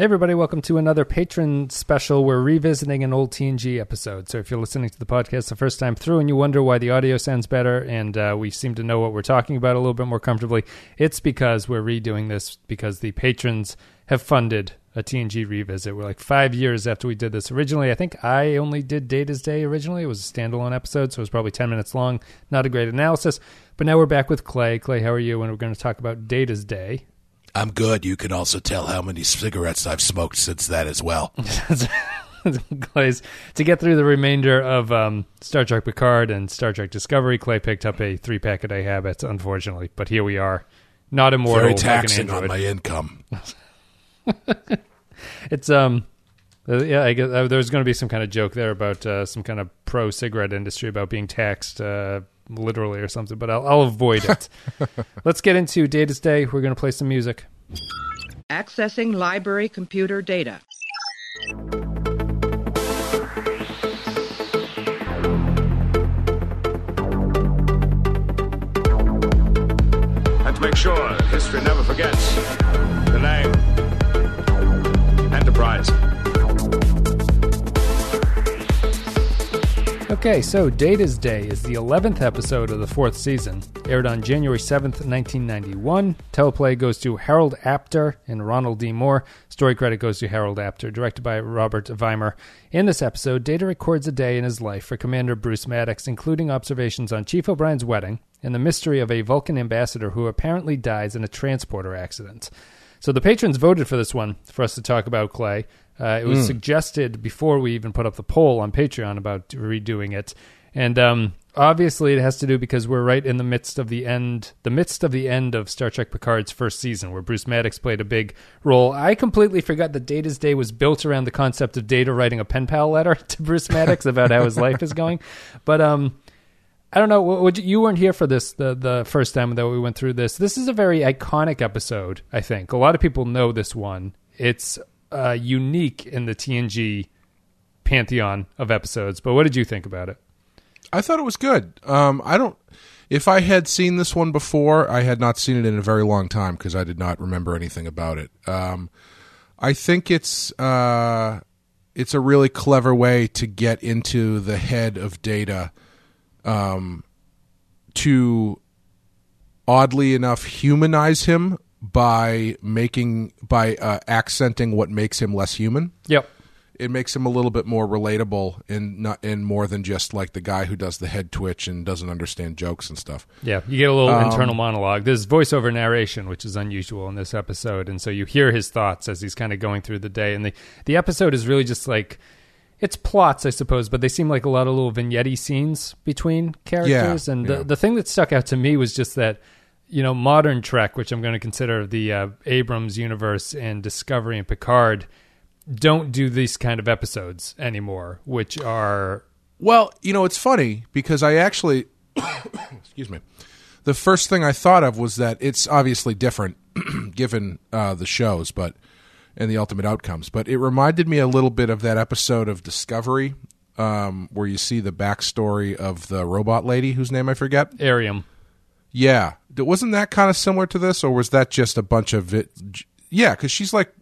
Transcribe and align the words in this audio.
Hey, 0.00 0.04
everybody, 0.04 0.32
welcome 0.32 0.62
to 0.62 0.78
another 0.78 1.04
patron 1.04 1.68
special. 1.68 2.24
We're 2.24 2.40
revisiting 2.40 3.04
an 3.04 3.12
old 3.12 3.32
TNG 3.32 3.78
episode. 3.78 4.30
So, 4.30 4.38
if 4.38 4.50
you're 4.50 4.58
listening 4.58 4.88
to 4.88 4.98
the 4.98 5.04
podcast 5.04 5.50
the 5.50 5.56
first 5.56 5.78
time 5.78 5.94
through 5.94 6.20
and 6.20 6.28
you 6.30 6.34
wonder 6.34 6.62
why 6.62 6.78
the 6.78 6.88
audio 6.88 7.18
sounds 7.18 7.46
better 7.46 7.80
and 7.84 8.16
uh, 8.16 8.34
we 8.38 8.48
seem 8.48 8.74
to 8.76 8.82
know 8.82 8.98
what 8.98 9.12
we're 9.12 9.20
talking 9.20 9.56
about 9.56 9.76
a 9.76 9.78
little 9.78 9.92
bit 9.92 10.06
more 10.06 10.18
comfortably, 10.18 10.64
it's 10.96 11.20
because 11.20 11.68
we're 11.68 11.82
redoing 11.82 12.30
this 12.30 12.56
because 12.66 13.00
the 13.00 13.12
patrons 13.12 13.76
have 14.06 14.22
funded 14.22 14.72
a 14.96 15.02
TNG 15.02 15.46
revisit. 15.46 15.94
We're 15.94 16.04
like 16.04 16.18
five 16.18 16.54
years 16.54 16.86
after 16.86 17.06
we 17.06 17.14
did 17.14 17.32
this 17.32 17.52
originally. 17.52 17.90
I 17.90 17.94
think 17.94 18.24
I 18.24 18.56
only 18.56 18.82
did 18.82 19.06
Data's 19.06 19.42
Day 19.42 19.64
originally. 19.64 20.04
It 20.04 20.06
was 20.06 20.30
a 20.30 20.32
standalone 20.32 20.74
episode, 20.74 21.12
so 21.12 21.20
it 21.20 21.24
was 21.24 21.28
probably 21.28 21.50
10 21.50 21.68
minutes 21.68 21.94
long. 21.94 22.20
Not 22.50 22.64
a 22.64 22.70
great 22.70 22.88
analysis. 22.88 23.38
But 23.76 23.86
now 23.86 23.98
we're 23.98 24.06
back 24.06 24.30
with 24.30 24.44
Clay. 24.44 24.78
Clay, 24.78 25.02
how 25.02 25.10
are 25.10 25.18
you? 25.18 25.42
And 25.42 25.52
we're 25.52 25.58
going 25.58 25.74
to 25.74 25.78
talk 25.78 25.98
about 25.98 26.26
Data's 26.26 26.64
Day. 26.64 27.04
I'm 27.54 27.70
good. 27.72 28.04
You 28.04 28.16
can 28.16 28.32
also 28.32 28.58
tell 28.58 28.86
how 28.86 29.02
many 29.02 29.22
cigarettes 29.22 29.86
I've 29.86 30.00
smoked 30.00 30.36
since 30.36 30.66
that 30.68 30.86
as 30.86 31.02
well. 31.02 31.34
Clay's 32.80 33.22
to 33.54 33.64
get 33.64 33.80
through 33.80 33.96
the 33.96 34.04
remainder 34.04 34.60
of 34.60 34.90
um, 34.92 35.26
Star 35.40 35.64
Trek 35.64 35.84
Picard 35.84 36.30
and 36.30 36.50
Star 36.50 36.72
Trek 36.72 36.90
Discovery. 36.90 37.38
Clay 37.38 37.58
picked 37.58 37.84
up 37.84 38.00
a 38.00 38.16
three 38.16 38.38
pack 38.38 38.64
a 38.64 38.68
day 38.68 38.82
habit, 38.82 39.22
unfortunately, 39.22 39.90
but 39.96 40.08
here 40.08 40.24
we 40.24 40.38
are, 40.38 40.64
not 41.10 41.34
immortal. 41.34 41.62
Very 41.62 41.74
taxing 41.74 42.28
like 42.28 42.42
on 42.42 42.48
my 42.48 42.58
income. 42.58 43.24
it's 45.50 45.68
um, 45.68 46.06
uh, 46.68 46.84
yeah, 46.84 47.04
I 47.04 47.12
guess 47.12 47.30
uh, 47.30 47.48
there's 47.48 47.70
going 47.70 47.82
to 47.82 47.88
be 47.88 47.92
some 47.92 48.08
kind 48.08 48.22
of 48.22 48.30
joke 48.30 48.52
there 48.54 48.70
about 48.70 49.04
uh, 49.04 49.26
some 49.26 49.42
kind 49.42 49.60
of 49.60 49.68
pro 49.84 50.10
cigarette 50.10 50.52
industry 50.52 50.88
about 50.88 51.10
being 51.10 51.26
taxed. 51.26 51.80
Uh, 51.80 52.22
literally 52.50 53.00
or 53.00 53.08
something, 53.08 53.38
but 53.38 53.50
I'll, 53.50 53.66
I'll 53.66 53.82
avoid 53.82 54.24
it. 54.24 54.48
Let's 55.24 55.40
get 55.40 55.56
into 55.56 55.86
Data's 55.86 56.20
Day. 56.20 56.46
We're 56.46 56.60
going 56.60 56.74
to 56.74 56.78
play 56.78 56.90
some 56.90 57.08
music. 57.08 57.46
Accessing 58.50 59.14
library 59.14 59.68
computer 59.68 60.20
data. 60.22 60.60
And 70.44 70.56
to 70.56 70.60
make 70.60 70.76
sure 70.76 71.14
history 71.24 71.60
never 71.62 71.84
forgets 71.84 72.34
the 73.10 73.18
name 73.20 73.80
Enterprise. 75.32 76.19
Okay, 80.10 80.42
so 80.42 80.68
Data's 80.68 81.16
Day 81.16 81.46
is 81.46 81.62
the 81.62 81.74
11th 81.74 82.20
episode 82.20 82.70
of 82.70 82.80
the 82.80 82.86
fourth 82.86 83.16
season. 83.16 83.62
Aired 83.88 84.08
on 84.08 84.22
January 84.22 84.58
7th, 84.58 85.06
1991. 85.06 86.16
Teleplay 86.32 86.76
goes 86.76 86.98
to 86.98 87.16
Harold 87.16 87.54
Apter 87.64 88.16
and 88.26 88.44
Ronald 88.44 88.80
D. 88.80 88.90
Moore. 88.90 89.24
Story 89.50 89.76
credit 89.76 89.98
goes 89.98 90.18
to 90.18 90.26
Harold 90.26 90.58
Apter, 90.58 90.90
directed 90.90 91.22
by 91.22 91.38
Robert 91.38 91.86
Wiemer. 91.86 92.32
In 92.72 92.86
this 92.86 93.02
episode, 93.02 93.44
Data 93.44 93.64
records 93.64 94.08
a 94.08 94.12
day 94.12 94.36
in 94.36 94.42
his 94.42 94.60
life 94.60 94.84
for 94.84 94.96
Commander 94.96 95.36
Bruce 95.36 95.68
Maddox, 95.68 96.08
including 96.08 96.50
observations 96.50 97.12
on 97.12 97.24
Chief 97.24 97.48
O'Brien's 97.48 97.84
wedding 97.84 98.18
and 98.42 98.52
the 98.52 98.58
mystery 98.58 98.98
of 98.98 99.12
a 99.12 99.22
Vulcan 99.22 99.56
ambassador 99.56 100.10
who 100.10 100.26
apparently 100.26 100.76
dies 100.76 101.14
in 101.14 101.22
a 101.22 101.28
transporter 101.28 101.94
accident. 101.94 102.50
So 103.00 103.12
the 103.12 103.20
patrons 103.20 103.56
voted 103.56 103.88
for 103.88 103.96
this 103.96 104.14
one 104.14 104.36
for 104.44 104.62
us 104.62 104.74
to 104.74 104.82
talk 104.82 105.06
about, 105.06 105.32
Clay. 105.32 105.66
Uh, 105.98 106.20
it 106.22 106.26
was 106.26 106.40
mm. 106.40 106.46
suggested 106.46 107.20
before 107.20 107.58
we 107.58 107.74
even 107.74 107.92
put 107.92 108.06
up 108.06 108.16
the 108.16 108.22
poll 108.22 108.60
on 108.60 108.72
Patreon 108.72 109.18
about 109.18 109.48
redoing 109.48 110.16
it, 110.16 110.34
and 110.74 110.98
um, 110.98 111.34
obviously 111.56 112.14
it 112.14 112.20
has 112.20 112.38
to 112.38 112.46
do 112.46 112.58
because 112.58 112.88
we're 112.88 113.02
right 113.02 113.24
in 113.24 113.36
the 113.36 113.44
midst 113.44 113.78
of 113.78 113.88
the 113.88 114.06
end, 114.06 114.52
the 114.62 114.70
midst 114.70 115.04
of 115.04 115.12
the 115.12 115.28
end 115.28 115.54
of 115.54 115.68
Star 115.68 115.90
Trek 115.90 116.10
Picard's 116.10 116.52
first 116.52 116.80
season, 116.80 117.10
where 117.10 117.22
Bruce 117.22 117.46
Maddox 117.46 117.78
played 117.78 118.00
a 118.00 118.04
big 118.04 118.34
role. 118.64 118.92
I 118.92 119.14
completely 119.14 119.60
forgot 119.60 119.92
that 119.92 120.06
Data's 120.06 120.38
Day 120.38 120.54
was 120.54 120.72
built 120.72 121.04
around 121.04 121.24
the 121.24 121.30
concept 121.30 121.76
of 121.76 121.86
Data 121.86 122.12
writing 122.12 122.40
a 122.40 122.44
pen 122.44 122.66
pal 122.66 122.90
letter 122.90 123.14
to 123.28 123.42
Bruce 123.42 123.68
Maddox 123.70 124.06
about 124.06 124.30
how 124.30 124.44
his 124.44 124.58
life 124.58 124.82
is 124.82 124.92
going, 124.92 125.20
but 125.64 125.80
um. 125.80 126.18
I 126.92 126.98
don't 126.98 127.08
know. 127.08 127.48
You 127.48 127.80
weren't 127.80 127.98
here 127.98 128.12
for 128.12 128.26
this 128.26 128.52
the 128.52 128.74
the 128.74 129.04
first 129.06 129.34
time 129.34 129.54
that 129.54 129.68
we 129.68 129.78
went 129.78 129.96
through 129.96 130.14
this. 130.14 130.36
This 130.36 130.58
is 130.58 130.68
a 130.68 130.72
very 130.72 131.00
iconic 131.00 131.62
episode. 131.62 132.22
I 132.32 132.40
think 132.40 132.72
a 132.72 132.76
lot 132.76 132.94
of 132.94 133.00
people 133.00 133.24
know 133.24 133.52
this 133.52 133.74
one. 133.74 134.16
It's 134.36 134.78
uh, 135.12 135.36
unique 135.40 136.06
in 136.06 136.26
the 136.26 136.34
TNG 136.34 137.08
pantheon 137.84 138.46
of 138.58 138.70
episodes. 138.70 139.20
But 139.20 139.34
what 139.34 139.44
did 139.44 139.56
you 139.56 139.64
think 139.64 139.86
about 139.86 140.08
it? 140.08 140.16
I 140.92 141.00
thought 141.00 141.20
it 141.20 141.24
was 141.24 141.36
good. 141.36 141.78
Um, 141.84 142.20
I 142.24 142.36
don't. 142.36 142.56
If 143.08 143.26
I 143.26 143.40
had 143.40 143.66
seen 143.66 143.96
this 143.96 144.14
one 144.14 144.30
before, 144.30 144.88
I 144.88 145.00
had 145.00 145.20
not 145.20 145.36
seen 145.36 145.56
it 145.56 145.66
in 145.66 145.76
a 145.76 145.82
very 145.82 146.04
long 146.04 146.28
time 146.28 146.54
because 146.54 146.76
I 146.76 146.84
did 146.84 146.98
not 146.98 147.20
remember 147.20 147.56
anything 147.56 147.86
about 147.86 148.18
it. 148.18 148.30
Um, 148.46 148.88
I 149.58 149.72
think 149.72 150.10
it's 150.10 150.58
uh, 150.58 151.40
it's 151.94 152.14
a 152.14 152.20
really 152.20 152.48
clever 152.48 152.94
way 152.94 153.26
to 153.28 153.46
get 153.46 153.82
into 153.82 154.40
the 154.40 154.58
head 154.58 154.96
of 154.96 155.20
Data, 155.22 155.72
um, 156.44 157.04
to 157.94 158.60
oddly 159.66 160.14
enough 160.14 160.44
humanize 160.44 161.24
him 161.24 161.58
by 161.80 162.56
making 162.62 163.32
by 163.42 163.76
uh, 163.76 164.00
accenting 164.08 164.76
what 164.76 164.90
makes 164.90 165.20
him 165.20 165.34
less 165.34 165.54
human. 165.54 165.92
Yep. 166.06 166.28
It 166.78 166.90
makes 166.90 167.14
him 167.14 167.26
a 167.26 167.28
little 167.28 167.50
bit 167.50 167.66
more 167.66 167.86
relatable 167.86 168.62
and 168.66 169.00
not 169.00 169.22
in 169.22 169.44
more 169.44 169.66
than 169.66 169.84
just 169.84 170.14
like 170.14 170.32
the 170.32 170.40
guy 170.40 170.64
who 170.64 170.76
does 170.76 170.96
the 170.96 171.08
head 171.08 171.30
twitch 171.30 171.68
and 171.68 171.84
doesn't 171.84 172.08
understand 172.08 172.56
jokes 172.56 172.88
and 172.88 172.98
stuff. 172.98 173.26
Yeah, 173.42 173.60
you 173.68 173.76
get 173.76 173.90
a 173.90 173.92
little 173.92 174.08
um, 174.08 174.24
internal 174.24 174.54
monologue. 174.54 175.04
There's 175.04 175.26
voiceover 175.26 175.70
narration, 175.70 176.26
which 176.26 176.46
is 176.46 176.56
unusual 176.56 177.06
in 177.10 177.16
this 177.16 177.34
episode, 177.34 177.90
and 177.90 178.00
so 178.00 178.08
you 178.08 178.24
hear 178.24 178.50
his 178.50 178.70
thoughts 178.70 179.10
as 179.10 179.20
he's 179.20 179.34
kind 179.34 179.52
of 179.52 179.58
going 179.58 179.82
through 179.82 179.98
the 179.98 180.08
day. 180.08 180.34
And 180.34 180.44
the 180.46 180.54
the 180.86 180.96
episode 180.96 181.34
is 181.34 181.46
really 181.46 181.64
just 181.64 181.86
like 181.86 182.18
it's 182.80 182.96
plots, 182.96 183.46
I 183.46 183.50
suppose, 183.50 183.88
but 183.88 184.00
they 184.00 184.08
seem 184.08 184.28
like 184.28 184.44
a 184.44 184.50
lot 184.50 184.66
of 184.66 184.74
little 184.74 184.90
vignette 184.90 185.38
scenes 185.38 185.94
between 186.04 186.54
characters. 186.64 187.28
Yeah, 187.28 187.32
and 187.32 187.48
yeah. 187.48 187.56
the 187.56 187.64
the 187.64 187.76
thing 187.76 187.94
that 187.96 188.08
stuck 188.08 188.32
out 188.32 188.46
to 188.46 188.56
me 188.56 188.76
was 188.76 188.94
just 188.94 189.14
that 189.16 189.40
you 189.90 190.02
know, 190.02 190.14
modern 190.14 190.62
Trek, 190.62 190.96
which 190.96 191.12
I'm 191.12 191.20
going 191.20 191.34
to 191.34 191.40
consider 191.40 191.86
the 191.86 192.12
uh, 192.12 192.28
Abrams 192.46 192.96
universe 192.96 193.54
and 193.54 193.82
Discovery 193.82 194.38
and 194.38 194.46
Picard, 194.46 195.06
don't 195.72 196.12
do 196.12 196.30
these 196.30 196.56
kind 196.56 196.80
of 196.80 196.88
episodes 196.88 197.54
anymore, 197.58 198.20
which 198.24 198.58
are. 198.60 199.24
Well, 199.58 199.92
you 200.00 200.12
know, 200.12 200.24
it's 200.24 200.38
funny 200.38 200.84
because 200.92 201.22
I 201.22 201.34
actually, 201.34 201.86
excuse 202.16 203.10
me, 203.10 203.18
the 203.84 203.92
first 203.92 204.28
thing 204.30 204.44
I 204.44 204.52
thought 204.52 204.84
of 204.84 204.96
was 204.96 205.16
that 205.16 205.36
it's 205.40 205.68
obviously 205.68 206.14
different 206.14 206.56
given 207.14 207.58
uh, 207.72 207.94
the 207.94 208.06
shows, 208.06 208.52
but 208.52 208.76
and 209.36 209.50
the 209.50 209.56
ultimate 209.56 209.84
outcomes. 209.84 210.28
But 210.28 210.48
it 210.48 210.58
reminded 210.58 211.08
me 211.08 211.18
a 211.18 211.26
little 211.26 211.50
bit 211.50 211.70
of 211.70 211.82
that 211.82 211.96
episode 211.96 212.48
of 212.48 212.62
Discovery 212.62 213.34
um, 213.78 214.28
where 214.32 214.46
you 214.46 214.58
see 214.58 214.80
the 214.80 214.92
backstory 214.92 215.74
of 215.74 216.08
the 216.08 216.26
robot 216.26 216.64
lady 216.64 216.92
whose 216.92 217.10
name 217.10 217.28
I 217.28 217.34
forget. 217.34 217.72
Airiam. 217.78 218.24
Yeah, 218.92 219.34
wasn't 219.56 219.92
that 219.92 220.10
kind 220.10 220.28
of 220.28 220.36
similar 220.36 220.66
to 220.66 220.78
this, 220.78 221.04
or 221.04 221.12
was 221.12 221.30
that 221.30 221.50
just 221.50 221.78
a 221.78 221.82
bunch 221.82 222.12
of 222.12 222.34
it? 222.34 222.50
Yeah, 223.08 223.36
because 223.36 223.52
she's 223.52 223.72
like 223.72 223.94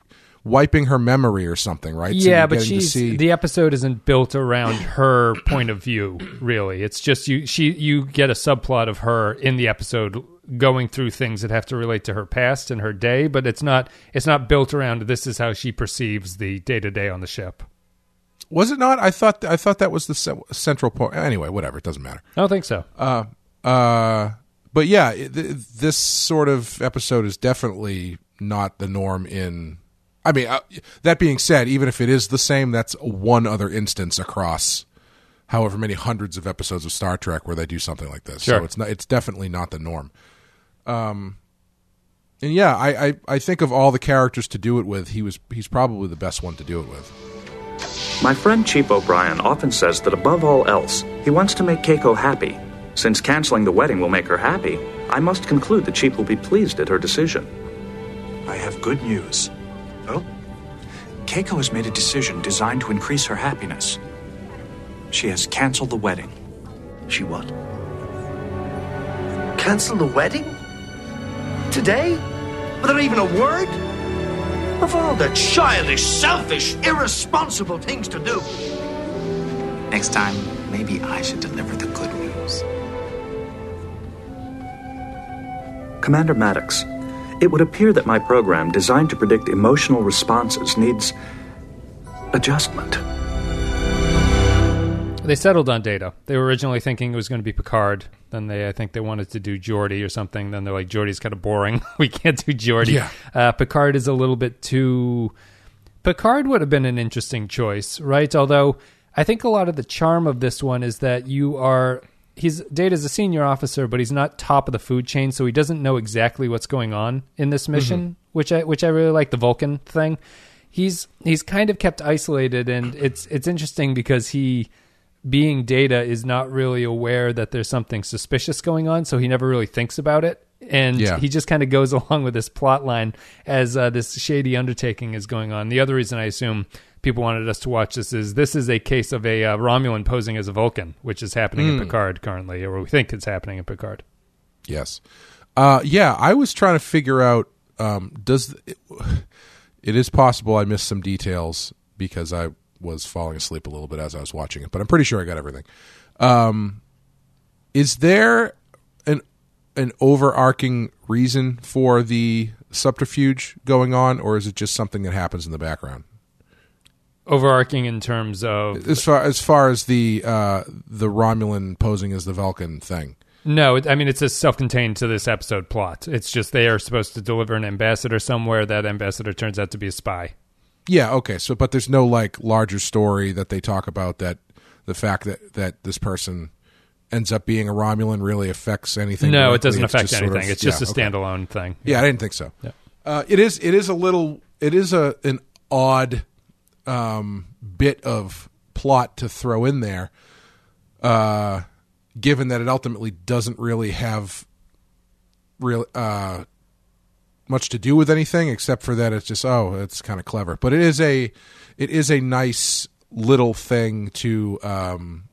wiping 0.44 0.86
her 0.86 0.98
memory 0.98 1.46
or 1.46 1.56
something, 1.56 1.94
right? 1.94 2.14
Yeah, 2.14 2.44
so 2.44 2.48
but 2.48 2.62
she's 2.62 2.92
see... 2.92 3.16
the 3.16 3.30
episode 3.30 3.74
isn't 3.74 4.06
built 4.06 4.34
around 4.34 4.74
her 4.96 5.34
point 5.46 5.70
of 5.70 5.82
view. 5.82 6.18
Really, 6.40 6.82
it's 6.82 7.00
just 7.00 7.28
you. 7.28 7.46
She 7.46 7.70
you 7.70 8.06
get 8.06 8.30
a 8.30 8.34
subplot 8.34 8.88
of 8.88 8.98
her 8.98 9.34
in 9.34 9.56
the 9.56 9.68
episode 9.68 10.24
going 10.56 10.88
through 10.88 11.10
things 11.10 11.42
that 11.42 11.50
have 11.50 11.66
to 11.66 11.76
relate 11.76 12.04
to 12.04 12.14
her 12.14 12.24
past 12.24 12.70
and 12.70 12.80
her 12.80 12.92
day, 12.92 13.26
but 13.26 13.46
it's 13.46 13.62
not 13.62 13.90
it's 14.14 14.26
not 14.26 14.48
built 14.48 14.72
around 14.72 15.02
this 15.02 15.26
is 15.26 15.38
how 15.38 15.52
she 15.52 15.72
perceives 15.72 16.38
the 16.38 16.60
day 16.60 16.80
to 16.80 16.90
day 16.90 17.08
on 17.08 17.20
the 17.20 17.26
ship. 17.26 17.62
Was 18.50 18.70
it 18.70 18.78
not? 18.78 18.98
I 18.98 19.10
thought 19.10 19.44
I 19.44 19.56
thought 19.56 19.78
that 19.78 19.92
was 19.92 20.06
the 20.06 20.14
central 20.52 20.90
point. 20.90 21.14
Anyway, 21.14 21.48
whatever. 21.48 21.78
It 21.78 21.84
doesn't 21.84 22.02
matter. 22.02 22.22
I 22.36 22.40
don't 22.40 22.48
think 22.48 22.64
so. 22.64 22.84
Uh, 22.96 23.24
uh, 23.62 24.30
but 24.72 24.86
yeah, 24.86 25.12
it, 25.12 25.32
this 25.32 25.96
sort 25.96 26.48
of 26.48 26.80
episode 26.80 27.24
is 27.26 27.36
definitely 27.36 28.18
not 28.40 28.78
the 28.78 28.88
norm 28.88 29.26
in. 29.26 29.78
I 30.24 30.32
mean, 30.32 30.46
uh, 30.46 30.60
that 31.02 31.18
being 31.18 31.38
said, 31.38 31.68
even 31.68 31.88
if 31.88 32.00
it 32.00 32.08
is 32.08 32.28
the 32.28 32.38
same, 32.38 32.70
that's 32.70 32.94
one 33.00 33.46
other 33.46 33.68
instance 33.68 34.18
across 34.18 34.84
however 35.48 35.78
many 35.78 35.94
hundreds 35.94 36.36
of 36.36 36.46
episodes 36.46 36.84
of 36.84 36.92
Star 36.92 37.16
Trek 37.16 37.46
where 37.46 37.56
they 37.56 37.66
do 37.66 37.78
something 37.78 38.08
like 38.08 38.24
this. 38.24 38.42
Sure. 38.42 38.58
So 38.58 38.64
it's 38.64 38.76
not. 38.76 38.88
It's 38.88 39.06
definitely 39.06 39.48
not 39.48 39.70
the 39.70 39.78
norm. 39.78 40.10
Um, 40.88 41.36
and 42.42 42.52
yeah, 42.52 42.76
I, 42.76 43.06
I 43.06 43.14
I 43.28 43.38
think 43.38 43.60
of 43.60 43.72
all 43.72 43.92
the 43.92 43.98
characters 43.98 44.48
to 44.48 44.58
do 44.58 44.78
it 44.80 44.86
with, 44.86 45.08
he 45.08 45.22
was 45.22 45.38
he's 45.52 45.68
probably 45.68 46.08
the 46.08 46.16
best 46.16 46.42
one 46.42 46.54
to 46.56 46.64
do 46.64 46.80
it 46.80 46.88
with. 46.88 47.12
My 48.22 48.34
friend 48.34 48.66
Chief 48.66 48.90
O'Brien 48.90 49.40
often 49.40 49.70
says 49.70 50.00
that 50.00 50.12
above 50.12 50.42
all 50.42 50.66
else, 50.66 51.04
he 51.22 51.30
wants 51.30 51.54
to 51.54 51.62
make 51.62 51.82
Keiko 51.82 52.16
happy 52.16 52.58
since 52.98 53.20
canceling 53.20 53.62
the 53.62 53.70
wedding 53.70 54.00
will 54.00 54.08
make 54.08 54.26
her 54.26 54.36
happy, 54.36 54.76
I 55.08 55.20
must 55.20 55.46
conclude 55.46 55.84
that 55.84 55.96
she 55.96 56.08
will 56.08 56.24
be 56.24 56.34
pleased 56.34 56.80
at 56.80 56.88
her 56.88 56.98
decision. 56.98 57.46
I 58.48 58.56
have 58.56 58.82
good 58.82 59.00
news. 59.04 59.50
Oh? 60.08 60.26
Keiko 61.26 61.58
has 61.58 61.72
made 61.72 61.86
a 61.86 61.92
decision 61.92 62.42
designed 62.42 62.80
to 62.80 62.90
increase 62.90 63.24
her 63.26 63.36
happiness. 63.36 64.00
She 65.12 65.28
has 65.28 65.46
canceled 65.46 65.90
the 65.90 65.96
wedding. 65.96 66.32
She 67.06 67.22
what? 67.22 67.46
Cancel 69.60 69.96
the 69.96 70.04
wedding? 70.04 70.44
Today? 71.72 72.12
Without 72.80 73.00
even 73.00 73.18
a 73.18 73.24
word? 73.24 73.68
Of 74.82 74.94
all 74.94 75.14
the 75.14 75.28
childish, 75.34 76.02
selfish, 76.02 76.74
irresponsible 76.76 77.78
things 77.78 78.08
to 78.08 78.18
do. 78.18 78.40
Next 79.90 80.12
time, 80.12 80.34
maybe 80.70 81.00
I 81.02 81.22
should 81.22 81.40
deliver 81.40 81.76
the 81.76 81.86
good 81.88 82.14
news. 82.14 82.62
Commander 86.02 86.34
Maddox, 86.34 86.84
it 87.40 87.50
would 87.50 87.60
appear 87.60 87.92
that 87.92 88.06
my 88.06 88.18
program, 88.18 88.72
designed 88.72 89.10
to 89.10 89.16
predict 89.16 89.48
emotional 89.48 90.02
responses, 90.02 90.76
needs 90.76 91.12
adjustment. 92.32 92.98
They 95.28 95.34
settled 95.34 95.68
on 95.68 95.82
Data. 95.82 96.14
They 96.24 96.38
were 96.38 96.44
originally 96.44 96.80
thinking 96.80 97.12
it 97.12 97.16
was 97.16 97.28
going 97.28 97.40
to 97.40 97.44
be 97.44 97.52
Picard. 97.52 98.06
Then 98.30 98.46
they, 98.46 98.66
I 98.66 98.72
think, 98.72 98.92
they 98.92 99.00
wanted 99.00 99.28
to 99.30 99.40
do 99.40 99.58
Geordi 99.58 100.02
or 100.02 100.08
something. 100.08 100.52
Then 100.52 100.64
they're 100.64 100.72
like, 100.72 100.88
Geordi's 100.88 101.20
kind 101.20 101.34
of 101.34 101.42
boring. 101.42 101.82
we 101.98 102.08
can't 102.08 102.44
do 102.46 102.52
Geordi. 102.52 102.94
Yeah. 102.94 103.10
Uh, 103.34 103.52
Picard 103.52 103.94
is 103.94 104.08
a 104.08 104.14
little 104.14 104.36
bit 104.36 104.62
too. 104.62 105.32
Picard 106.02 106.46
would 106.46 106.62
have 106.62 106.70
been 106.70 106.86
an 106.86 106.98
interesting 106.98 107.46
choice, 107.46 108.00
right? 108.00 108.34
Although 108.34 108.78
I 109.18 109.24
think 109.24 109.44
a 109.44 109.50
lot 109.50 109.68
of 109.68 109.76
the 109.76 109.84
charm 109.84 110.26
of 110.26 110.40
this 110.40 110.62
one 110.62 110.82
is 110.82 111.00
that 111.00 111.26
you 111.26 111.56
are. 111.56 112.02
He's 112.34 112.60
Data's 112.72 113.04
a 113.04 113.08
senior 113.08 113.42
officer, 113.44 113.86
but 113.86 114.00
he's 114.00 114.12
not 114.12 114.38
top 114.38 114.68
of 114.68 114.72
the 114.72 114.78
food 114.78 115.06
chain, 115.06 115.32
so 115.32 115.44
he 115.44 115.52
doesn't 115.52 115.82
know 115.82 115.96
exactly 115.96 116.48
what's 116.48 116.66
going 116.66 116.94
on 116.94 117.24
in 117.36 117.50
this 117.50 117.68
mission, 117.68 118.16
which 118.32 118.52
I 118.52 118.62
which 118.62 118.84
I 118.84 118.88
really 118.88 119.10
like 119.10 119.30
the 119.30 119.36
Vulcan 119.36 119.78
thing. 119.78 120.16
He's 120.70 121.08
he's 121.24 121.42
kind 121.42 121.68
of 121.68 121.78
kept 121.78 122.00
isolated, 122.00 122.68
and 122.68 122.94
it's 122.94 123.26
it's 123.26 123.48
interesting 123.48 123.92
because 123.92 124.28
he 124.28 124.70
being 125.28 125.64
data 125.64 126.02
is 126.02 126.24
not 126.24 126.50
really 126.50 126.84
aware 126.84 127.32
that 127.32 127.50
there's 127.50 127.68
something 127.68 128.02
suspicious 128.04 128.60
going 128.60 128.88
on, 128.88 129.04
so 129.04 129.18
he 129.18 129.28
never 129.28 129.48
really 129.48 129.66
thinks 129.66 129.98
about 129.98 130.24
it. 130.24 130.44
And 130.60 131.00
Yeah. 131.00 131.18
he 131.18 131.28
just 131.28 131.46
kind 131.46 131.62
of 131.62 131.70
goes 131.70 131.92
along 131.98 132.24
with 132.24 132.34
this 132.34 132.48
plot 132.48 132.84
line 132.84 133.14
as 133.46 133.76
uh, 133.76 133.90
this 133.90 134.14
shady 134.20 134.56
undertaking 134.56 135.14
is 135.14 135.26
going 135.26 135.52
on. 135.52 135.68
The 135.68 135.80
other 135.80 135.94
reason 135.94 136.18
I 136.18 136.24
assume 136.24 136.66
people 137.02 137.22
wanted 137.22 137.48
us 137.48 137.60
to 137.60 137.68
watch 137.68 137.94
this 137.94 138.12
is 138.12 138.34
this 138.34 138.54
is 138.56 138.68
a 138.68 138.78
case 138.78 139.12
of 139.12 139.24
a 139.24 139.44
uh, 139.44 139.56
Romulan 139.56 140.04
posing 140.04 140.36
as 140.36 140.48
a 140.48 140.52
Vulcan, 140.52 140.94
which 141.02 141.22
is 141.22 141.34
happening 141.34 141.68
in 141.68 141.78
Picard 141.78 142.22
currently, 142.22 142.64
or 142.64 142.80
we 142.80 142.88
think 142.88 143.12
it's 143.12 143.24
happening 143.24 143.58
in 143.58 143.64
Picard. 143.64 144.02
Yes. 144.66 145.00
Uh, 145.56 145.80
yeah, 145.84 146.14
I 146.14 146.34
was 146.34 146.52
trying 146.52 146.74
to 146.74 146.80
figure 146.84 147.22
out 147.22 147.48
um, 147.78 148.12
does 148.22 148.54
it, 148.66 148.78
it 149.82 149.96
is 149.96 150.10
possible 150.10 150.56
I 150.56 150.64
missed 150.64 150.86
some 150.88 151.00
details 151.00 151.72
because 151.96 152.32
I 152.32 152.48
was 152.80 153.04
falling 153.06 153.36
asleep 153.36 153.66
a 153.66 153.70
little 153.70 153.88
bit 153.88 153.98
as 153.98 154.14
I 154.14 154.20
was 154.20 154.32
watching 154.32 154.62
it, 154.62 154.70
but 154.70 154.80
I'm 154.80 154.86
pretty 154.86 155.04
sure 155.04 155.20
I 155.20 155.24
got 155.24 155.36
everything. 155.36 155.64
Um, 156.20 156.82
is 157.74 157.96
there 157.96 158.54
an 159.06 159.20
an 159.76 159.92
overarching 160.00 160.90
reason 161.06 161.58
for 161.62 162.02
the 162.02 162.50
subterfuge 162.70 163.56
going 163.64 163.94
on, 163.94 164.20
or 164.20 164.36
is 164.36 164.46
it 164.46 164.54
just 164.56 164.74
something 164.74 165.02
that 165.02 165.12
happens 165.12 165.46
in 165.46 165.52
the 165.52 165.58
background? 165.58 166.04
Overarching 167.26 167.84
in 167.84 168.00
terms 168.00 168.42
of 168.42 168.88
As 168.88 169.04
far 169.04 169.22
as 169.22 169.40
far 169.40 169.68
as 169.68 169.84
the 169.84 170.22
uh, 170.24 170.64
the 170.66 171.08
Romulan 171.08 171.78
posing 171.78 172.12
as 172.12 172.24
the 172.24 172.32
Vulcan 172.32 172.80
thing. 172.80 173.16
No, 173.44 173.78
I 173.86 173.94
mean 173.94 174.08
it's 174.08 174.22
a 174.22 174.28
self-contained 174.28 174.96
to 174.96 175.06
this 175.06 175.28
episode 175.28 175.68
plot. 175.68 176.08
It's 176.08 176.30
just 176.30 176.52
they 176.52 176.68
are 176.68 176.78
supposed 176.78 177.14
to 177.14 177.20
deliver 177.20 177.54
an 177.54 177.64
ambassador 177.64 178.18
somewhere. 178.18 178.66
That 178.66 178.84
ambassador 178.84 179.32
turns 179.32 179.58
out 179.58 179.70
to 179.70 179.78
be 179.78 179.86
a 179.86 179.92
spy. 179.92 180.34
Yeah, 180.88 181.12
okay. 181.14 181.38
So 181.38 181.54
but 181.54 181.70
there's 181.70 181.88
no 181.88 182.04
like 182.06 182.42
larger 182.42 182.78
story 182.78 183.30
that 183.32 183.48
they 183.50 183.60
talk 183.60 183.86
about 183.86 184.18
that 184.18 184.38
the 184.86 184.94
fact 184.94 185.24
that 185.24 185.52
that 185.52 185.84
this 185.84 185.98
person 185.98 186.50
ends 187.12 187.30
up 187.32 187.46
being 187.46 187.68
a 187.68 187.72
Romulan 187.72 188.22
really 188.22 188.50
affects 188.50 188.96
anything. 188.98 189.30
no, 189.30 189.52
it 189.54 189.60
doesn't 189.60 189.82
It's 189.84 189.94
affect 189.94 190.08
just 190.10 190.18
sort 190.18 190.30
anything. 190.30 190.48
of- 190.48 190.52
it's 190.52 190.62
just 190.62 190.80
yeah, 190.80 190.86
a 190.86 190.90
okay. 190.90 191.02
standalone 191.16 191.48
thing. 191.48 191.76
Yeah, 191.84 192.00
I 192.00 192.02
didn't 192.02 192.20
think 192.20 192.32
so. 192.32 192.52
Yeah. 192.62 192.70
Uh, 193.04 193.22
it 193.28 193.38
is 193.38 193.58
it 193.62 193.74
is 193.74 193.88
a 193.88 193.94
little 193.94 194.40
it 194.60 194.74
is 194.74 194.92
a 194.92 195.14
an 195.24 195.38
odd 195.70 196.24
um, 196.86 197.46
bit 197.76 198.02
of 198.04 198.48
plot 198.74 199.16
to 199.18 199.28
throw 199.28 199.64
in 199.66 199.80
there, 199.80 200.10
uh, 201.02 201.62
given 202.18 202.48
that 202.48 202.60
it 202.60 202.68
ultimately 202.68 203.10
doesn't 203.10 203.58
really 203.58 203.90
have 203.92 204.46
real 205.60 205.84
uh, 205.94 206.44
much 207.50 207.68
to 207.70 207.78
do 207.78 207.96
with 207.96 208.10
anything 208.10 208.48
except 208.48 208.82
for 208.82 208.94
that 208.94 209.12
it's 209.12 209.26
just 209.26 209.44
oh 209.44 209.74
it's 209.74 210.02
kind 210.02 210.20
of 210.20 210.26
clever. 210.26 210.56
But 210.56 210.72
it 210.72 210.80
is 210.80 211.00
a 211.00 211.32
it 211.76 211.90
is 211.90 212.10
a 212.10 212.20
nice 212.20 212.88
little 213.10 213.54
thing 213.54 214.08
to 214.10 214.58
um, 214.62 215.24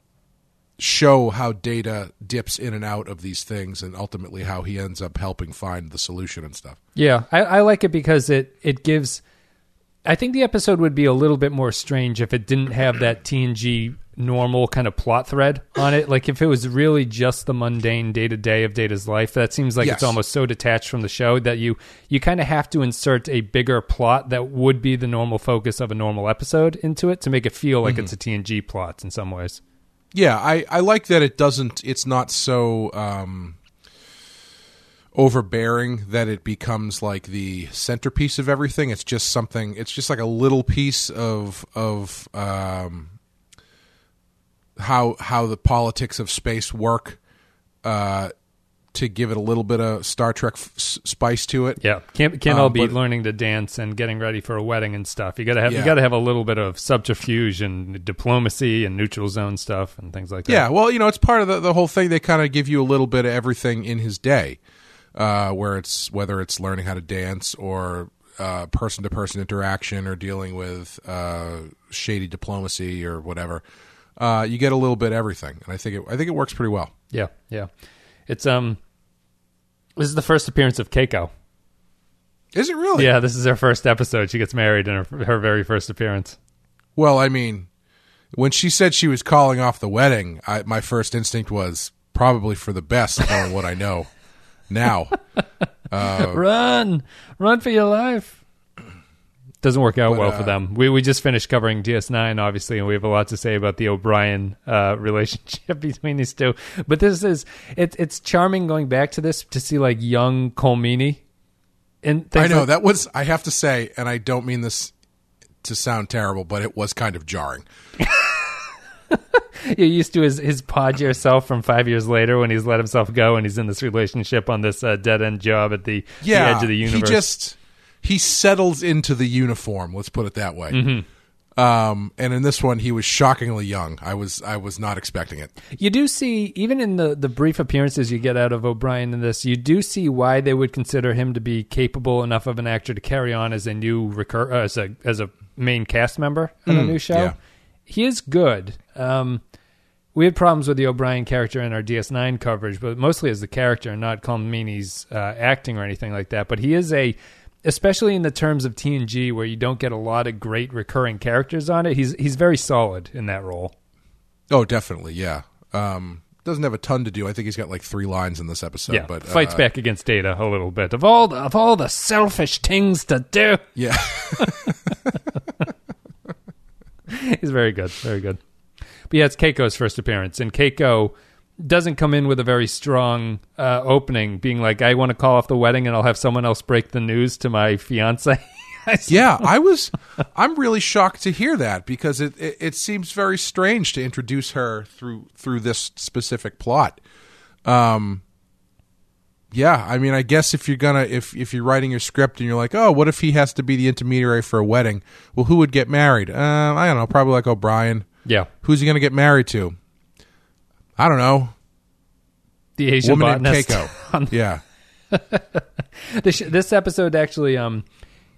show 0.77 1.29
how 1.29 1.51
Data 1.51 2.11
dips 2.25 2.59
in 2.59 2.73
and 2.73 2.83
out 2.83 3.07
of 3.07 3.21
these 3.21 3.43
things, 3.43 3.81
and 3.81 3.95
ultimately 3.95 4.43
how 4.43 4.61
he 4.61 4.79
ends 4.79 5.01
up 5.01 5.17
helping 5.17 5.51
find 5.51 5.91
the 5.91 5.97
solution 5.97 6.43
and 6.45 6.55
stuff. 6.55 6.77
Yeah, 6.93 7.23
I, 7.31 7.41
I 7.41 7.61
like 7.61 7.83
it 7.83 7.89
because 7.89 8.29
it 8.29 8.57
it 8.61 8.83
gives. 8.83 9.21
I 10.05 10.13
think 10.13 10.33
the 10.33 10.43
episode 10.43 10.79
would 10.79 10.93
be 10.93 11.05
a 11.05 11.13
little 11.13 11.37
bit 11.37 11.51
more 11.51 11.71
strange 11.71 12.21
if 12.21 12.31
it 12.31 12.45
didn't 12.45 12.71
have 12.71 12.99
that 12.99 13.23
TNG 13.23 13.95
normal 14.17 14.67
kind 14.67 14.87
of 14.87 14.95
plot 14.95 15.27
thread 15.27 15.61
on 15.75 15.93
it. 15.93 16.07
Like 16.07 16.29
if 16.29 16.41
it 16.41 16.45
was 16.45 16.67
really 16.67 17.05
just 17.05 17.45
the 17.45 17.53
mundane 17.53 18.13
day 18.13 18.27
to 18.27 18.37
day 18.37 18.63
of 18.63 18.73
Data's 18.73 19.07
life. 19.07 19.33
That 19.33 19.51
seems 19.53 19.75
like 19.75 19.87
Yes. 19.87 19.95
it's 19.95 20.03
almost 20.03 20.31
so 20.31 20.45
detached 20.45 20.89
from 20.89 21.01
the 21.01 21.09
show 21.09 21.39
that 21.39 21.57
you 21.57 21.77
you 22.07 22.19
kind 22.19 22.39
of 22.39 22.47
have 22.47 22.69
to 22.69 22.81
insert 22.81 23.27
a 23.27 23.41
bigger 23.41 23.81
plot 23.81 24.29
that 24.29 24.47
would 24.49 24.81
be 24.81 24.95
the 24.95 25.07
normal 25.07 25.37
focus 25.37 25.81
of 25.81 25.91
a 25.91 25.95
normal 25.95 26.29
episode 26.29 26.75
into 26.77 27.09
it 27.09 27.19
to 27.21 27.29
make 27.29 27.45
it 27.45 27.53
feel 27.53 27.81
like 27.81 27.97
it's 27.97 28.13
a 28.13 28.17
TNG 28.17 28.65
plot 28.65 29.03
in 29.03 29.11
some 29.11 29.31
ways. 29.31 29.61
Yeah, 30.13 30.37
I, 30.37 30.63
I 30.69 30.79
like 30.79 31.07
that 31.07 31.21
it 31.21 31.37
doesn't. 31.37 31.83
It's 31.83 32.05
not 32.05 32.31
so 32.31 32.89
um, 32.93 33.55
overbearing 35.13 36.05
that 36.09 36.27
it 36.27 36.43
becomes 36.43 37.01
like 37.01 37.23
the 37.27 37.67
centerpiece 37.67 38.39
of 38.39 38.49
everything. 38.49 38.89
It's 38.89 39.03
just 39.03 39.29
something. 39.29 39.75
It's 39.75 39.91
just 39.91 40.09
like 40.09 40.19
a 40.19 40.25
little 40.25 40.63
piece 40.63 41.09
of 41.09 41.65
of 41.75 42.27
um, 42.33 43.09
how 44.79 45.15
how 45.19 45.45
the 45.47 45.57
politics 45.57 46.19
of 46.19 46.29
space 46.29 46.73
work. 46.73 47.19
Uh, 47.83 48.29
to 48.93 49.09
give 49.09 49.29
it 49.29 49.35
a 49.35 49.41
little 49.41 49.65
bit 49.65 49.81
of 49.81 50.05
Star 50.05 50.31
Trek 50.31 50.53
f- 50.55 50.71
spice 50.77 51.45
to 51.47 51.67
it. 51.67 51.79
Yeah, 51.83 51.99
can't 52.13 52.39
can't 52.39 52.55
Um, 52.55 52.61
all 52.61 52.69
be 52.69 52.79
but- 52.87 52.93
learning 52.93 53.23
to 53.23 53.33
dance 53.33 53.77
and 53.77 53.95
getting 53.97 54.19
ready 54.19 54.39
for 54.39 54.55
a 54.55 54.63
wedding 54.63 54.95
and 54.95 55.05
stuff. 55.05 55.37
You 55.37 55.43
gotta 55.43 55.59
have 55.59 55.73
you 55.73 55.83
gotta 55.83 55.99
have 56.01 56.13
a 56.13 56.17
little 56.17 56.45
bit 56.45 56.57
of 56.57 56.79
subterfuge 56.79 57.61
and 57.61 58.05
diplomacy 58.05 58.85
and 58.85 58.95
neutral 58.95 59.27
zone 59.27 59.57
stuff 59.57 59.99
and 59.99 60.13
things 60.13 60.31
like 60.31 60.45
that. 60.45 60.51
Yeah, 60.53 60.69
well, 60.69 60.89
you 60.89 60.97
know, 60.97 61.07
it's 61.09 61.17
part 61.17 61.41
of 61.41 61.49
the, 61.49 61.59
the 61.59 61.73
whole 61.73 61.89
thing. 61.89 62.07
They 62.07 62.21
kind 62.21 62.41
of 62.41 62.53
give 62.53 62.69
you 62.69 62.81
a 62.81 62.87
little 62.87 63.05
bit 63.05 63.25
of 63.25 63.31
everything 63.33 63.83
in 63.83 63.99
his 63.99 64.17
day, 64.17 64.59
uh, 65.13 65.51
where 65.51 65.77
it's 65.77 66.09
whether 66.13 66.39
it's 66.39 66.61
learning 66.61 66.85
how 66.85 66.93
to 66.93 67.01
dance 67.01 67.53
or 67.55 68.09
person 68.71 69.03
to 69.03 69.09
person 69.09 69.41
interaction 69.41 70.07
or 70.07 70.15
dealing 70.15 70.55
with 70.55 71.01
uh, 71.05 71.57
shady 71.89 72.27
diplomacy 72.27 73.05
or 73.05 73.19
whatever. 73.19 73.61
Uh, 74.17 74.45
you 74.47 74.57
get 74.57 74.71
a 74.71 74.75
little 74.75 74.95
bit 74.95 75.07
of 75.07 75.13
everything, 75.13 75.59
and 75.65 75.73
I 75.73 75.77
think 75.77 75.95
it, 75.95 76.03
I 76.07 76.15
think 76.15 76.27
it 76.29 76.35
works 76.35 76.53
pretty 76.53 76.69
well. 76.69 76.91
yeah, 77.09 77.27
yeah. 77.49 77.67
It's 78.27 78.45
um, 78.45 78.77
this 79.95 80.07
is 80.07 80.15
the 80.15 80.21
first 80.21 80.47
appearance 80.47 80.79
of 80.79 80.89
Keiko. 80.89 81.29
Is 82.53 82.69
it 82.69 82.75
really? 82.75 83.03
Yeah, 83.03 83.19
this 83.19 83.35
is 83.35 83.45
her 83.45 83.55
first 83.55 83.85
episode. 83.85 84.31
She 84.31 84.37
gets 84.37 84.53
married 84.53 84.87
in 84.87 85.03
her, 85.03 85.25
her 85.25 85.39
very 85.39 85.63
first 85.63 85.89
appearance. 85.89 86.37
Well, 86.95 87.19
I 87.19 87.27
mean, 87.27 87.67
when 88.35 88.51
she 88.51 88.69
said 88.69 88.93
she 88.93 89.09
was 89.09 89.21
calling 89.21 89.59
off 89.59 89.79
the 89.79 89.89
wedding, 89.89 90.39
I, 90.47 90.63
my 90.63 90.79
first 90.79 91.13
instinct 91.13 91.51
was 91.51 91.91
probably 92.13 92.55
for 92.55 92.71
the 92.71 92.81
best, 92.81 93.19
knowing 93.29 93.51
what 93.51 93.65
I 93.65 93.73
know 93.73 94.07
now. 94.69 95.09
run, 95.91 97.03
run 97.37 97.59
for 97.59 97.69
your 97.69 97.85
life. 97.85 98.44
Doesn't 99.65 99.81
work 99.81 99.97
out 99.97 100.11
But, 100.11 100.19
well 100.19 100.31
uh, 100.31 100.37
for 100.37 100.43
them. 100.43 100.75
We 100.75 100.89
we 100.89 101.01
just 101.01 101.23
finished 101.23 101.49
covering 101.49 101.81
DS9, 101.81 102.39
obviously, 102.39 102.77
and 102.77 102.85
we 102.85 102.93
have 102.93 103.03
a 103.03 103.07
lot 103.07 103.29
to 103.29 103.35
say 103.35 103.55
about 103.55 103.77
the 103.77 103.87
O'Brien 103.87 104.55
uh, 104.67 104.95
relationship 104.99 105.79
between 105.79 106.17
these 106.17 106.35
two. 106.35 106.53
But 106.87 106.99
this 106.99 107.23
is 107.23 107.47
it, 107.75 107.95
it's 107.97 108.19
charming 108.19 108.67
going 108.67 108.89
back 108.89 109.09
to 109.13 109.21
this 109.21 109.43
to 109.45 109.59
see 109.59 109.79
like 109.79 109.97
young 109.99 110.51
Colm 110.51 110.81
Meaney. 110.81 111.21
And 112.03 112.27
I 112.35 112.45
know 112.45 112.59
like- 112.59 112.67
that 112.67 112.83
was. 112.83 113.07
I 113.15 113.23
have 113.23 113.41
to 113.41 113.49
say, 113.49 113.89
and 113.97 114.07
I 114.07 114.19
don't 114.19 114.45
mean 114.45 114.61
this 114.61 114.93
to 115.63 115.73
sound 115.73 116.11
terrible, 116.11 116.43
but 116.43 116.61
it 116.61 116.77
was 116.77 116.93
kind 116.93 117.15
of 117.15 117.25
jarring. 117.25 117.63
you're 119.65 119.87
used 119.87 120.13
to 120.13 120.21
his 120.21 120.37
his 120.37 120.61
podger 120.61 121.15
self 121.15 121.47
from 121.47 121.63
five 121.63 121.87
years 121.87 122.07
later 122.07 122.37
when 122.37 122.51
he's 122.51 122.67
let 122.67 122.79
himself 122.79 123.11
go 123.11 123.35
and 123.35 123.47
he's 123.47 123.57
in 123.57 123.65
this 123.65 123.81
relationship 123.81 124.47
on 124.47 124.61
this 124.61 124.83
uh, 124.83 124.95
dead 124.95 125.23
end 125.23 125.39
job 125.39 125.73
at 125.73 125.85
the, 125.85 126.05
the 126.21 126.35
edge 126.35 126.61
of 126.61 126.69
the 126.69 126.77
universe. 126.77 127.09
he 127.09 127.15
just 127.15 127.57
he 128.05 128.17
settles 128.19 128.83
into 128.83 129.15
the 129.15 129.25
uniform. 129.25 129.93
Let's 129.93 130.09
put 130.09 130.25
it 130.25 130.35
that 130.35 130.55
way. 130.55 130.71
Mm-hmm. 130.71 131.59
Um, 131.59 132.11
and 132.17 132.33
in 132.33 132.43
this 132.43 132.61
one, 132.61 132.79
he 132.79 132.91
was 132.91 133.05
shockingly 133.05 133.65
young. 133.65 133.97
I 134.01 134.13
was 134.13 134.41
I 134.41 134.57
was 134.57 134.77
not 134.77 134.97
expecting 134.97 135.39
it. 135.39 135.51
You 135.77 135.89
do 135.89 136.07
see, 136.07 136.51
even 136.55 136.81
in 136.81 136.97
the, 136.97 137.15
the 137.15 137.29
brief 137.29 137.59
appearances 137.59 138.11
you 138.11 138.19
get 138.19 138.35
out 138.35 138.51
of 138.51 138.65
O'Brien 138.65 139.13
in 139.13 139.21
this, 139.21 139.45
you 139.45 139.55
do 139.55 139.81
see 139.81 140.09
why 140.09 140.41
they 140.41 140.53
would 140.53 140.73
consider 140.73 141.13
him 141.13 141.33
to 141.33 141.39
be 141.39 141.63
capable 141.63 142.23
enough 142.23 142.45
of 142.45 142.59
an 142.59 142.67
actor 142.67 142.93
to 142.93 143.01
carry 143.01 143.33
on 143.33 143.53
as 143.53 143.65
a 143.67 143.73
new 143.73 144.09
recur 144.09 144.51
uh, 144.51 144.63
as 144.63 144.77
a 144.77 144.95
as 145.05 145.19
a 145.19 145.29
main 145.55 145.85
cast 145.85 146.19
member 146.19 146.51
on 146.67 146.77
a 146.77 146.83
new 146.83 146.99
show. 146.99 147.15
yeah. 147.15 147.33
He 147.85 148.03
is 148.03 148.19
good. 148.19 148.75
Um, 148.95 149.41
we 150.13 150.25
had 150.25 150.35
problems 150.35 150.67
with 150.67 150.77
the 150.77 150.87
O'Brien 150.87 151.25
character 151.25 151.61
in 151.61 151.71
our 151.71 151.83
DS9 151.83 152.39
coverage, 152.39 152.79
but 152.79 152.97
mostly 152.97 153.29
as 153.29 153.41
the 153.41 153.47
character, 153.47 153.91
and 153.91 154.01
not 154.01 154.23
Colm 154.23 154.49
Meaney's 154.49 155.05
uh, 155.11 155.35
acting 155.37 155.77
or 155.77 155.83
anything 155.83 156.11
like 156.11 156.29
that. 156.29 156.47
But 156.47 156.59
he 156.59 156.73
is 156.73 156.91
a 156.93 157.15
especially 157.65 158.15
in 158.15 158.21
the 158.21 158.31
terms 158.31 158.63
of 158.63 158.75
TNG, 158.75 159.33
where 159.33 159.45
you 159.45 159.55
don't 159.55 159.79
get 159.79 159.91
a 159.91 159.97
lot 159.97 160.27
of 160.27 160.39
great 160.39 160.73
recurring 160.73 161.19
characters 161.19 161.69
on 161.69 161.85
it. 161.85 161.97
He's 161.97 162.13
he's 162.13 162.35
very 162.35 162.57
solid 162.57 163.09
in 163.13 163.25
that 163.25 163.43
role. 163.43 163.73
Oh, 164.51 164.63
definitely, 164.63 165.13
yeah. 165.13 165.41
Um, 165.73 166.21
doesn't 166.43 166.63
have 166.63 166.73
a 166.75 166.77
ton 166.77 167.03
to 167.05 167.11
do. 167.11 167.27
I 167.27 167.33
think 167.33 167.45
he's 167.45 167.57
got 167.57 167.69
like 167.69 167.81
three 167.81 168.05
lines 168.05 168.39
in 168.39 168.47
this 168.47 168.63
episode. 168.63 168.93
yeah, 168.93 169.05
but 169.07 169.23
fights 169.23 169.55
uh, 169.55 169.57
back 169.57 169.77
against 169.77 170.05
Data 170.05 170.35
a 170.39 170.47
little 170.47 170.71
bit 170.71 170.93
of 170.93 171.03
all 171.03 171.27
the, 171.27 171.37
of 171.37 171.55
all 171.55 171.75
the 171.75 171.87
selfish 171.87 172.59
things 172.59 173.03
to 173.05 173.25
do. 173.31 173.57
Yeah, 173.73 173.97
He's 177.41 177.51
very 177.51 177.71
good, 177.71 177.89
very 177.91 178.21
good. 178.21 178.37
But 178.77 179.13
yeah, 179.13 179.25
it's 179.25 179.35
Keiko's 179.35 179.75
first 179.75 179.99
appearance, 179.99 180.39
and 180.39 180.53
Keiko 180.53 181.13
doesn't 181.65 181.95
come 181.95 182.13
in 182.13 182.27
with 182.27 182.39
a 182.39 182.43
very 182.43 182.67
strong 182.67 183.39
uh, 183.57 183.81
opening, 183.83 184.37
being 184.39 184.61
like, 184.61 184.81
"I 184.81 184.93
want 184.93 185.09
to 185.09 185.13
call 185.15 185.35
off 185.35 185.47
the 185.47 185.57
wedding, 185.57 185.87
and 185.87 185.95
I'll 185.95 186.03
have 186.03 186.17
someone 186.17 186.45
else 186.45 186.61
break 186.61 186.89
the 186.89 186.99
news 186.99 187.37
to 187.39 187.49
my 187.49 187.77
fiance." 187.77 188.37
yeah. 189.07 189.37
I 189.41 189.59
was. 189.59 189.91
I'm 190.35 190.55
really 190.55 190.79
shocked 190.79 191.23
to 191.23 191.31
hear 191.31 191.57
that 191.57 191.85
because 191.85 192.21
it, 192.21 192.37
it 192.39 192.57
it 192.59 192.75
seems 192.75 193.11
very 193.11 193.37
strange 193.37 193.93
to 193.93 194.03
introduce 194.03 194.51
her 194.51 194.83
through 194.85 195.27
through 195.35 195.61
this 195.61 195.91
specific 195.95 196.59
plot. 196.59 197.01
Um. 197.63 198.21
Yeah, 199.53 199.85
I 199.87 199.99
mean, 199.99 200.13
I 200.13 200.21
guess 200.21 200.53
if 200.53 200.67
you're 200.67 200.75
gonna 200.75 201.03
if 201.03 201.33
if 201.33 201.53
you're 201.53 201.63
writing 201.63 201.89
your 201.89 202.01
script 202.01 202.41
and 202.41 202.47
you're 202.47 202.57
like, 202.57 202.75
oh, 202.75 202.91
what 202.91 203.07
if 203.07 203.21
he 203.21 203.31
has 203.33 203.53
to 203.53 203.63
be 203.63 203.77
the 203.77 203.87
intermediary 203.87 204.41
for 204.41 204.59
a 204.59 204.65
wedding? 204.65 205.01
Well, 205.33 205.45
who 205.45 205.55
would 205.57 205.71
get 205.71 205.87
married? 205.87 206.29
Uh, 206.29 206.73
I 206.75 206.87
don't 206.87 206.97
know, 206.97 207.07
probably 207.07 207.31
like 207.33 207.47
O'Brien. 207.47 208.03
yeah, 208.25 208.45
Who's 208.63 208.81
he 208.81 208.85
gonna 208.85 208.99
get 208.99 209.13
married 209.13 209.47
to? 209.47 209.77
I 210.97 211.09
don't 211.09 211.17
know. 211.17 211.49
the 212.77 212.89
Asian 212.91 213.19
Woman 213.19 213.41
named 213.43 213.67
botanist. 213.67 213.69
Keiko. 214.11 214.31
yeah. 214.31 214.59
this 216.23 216.39
this 216.39 216.73
episode 216.73 217.15
actually 217.15 217.57
um 217.57 217.83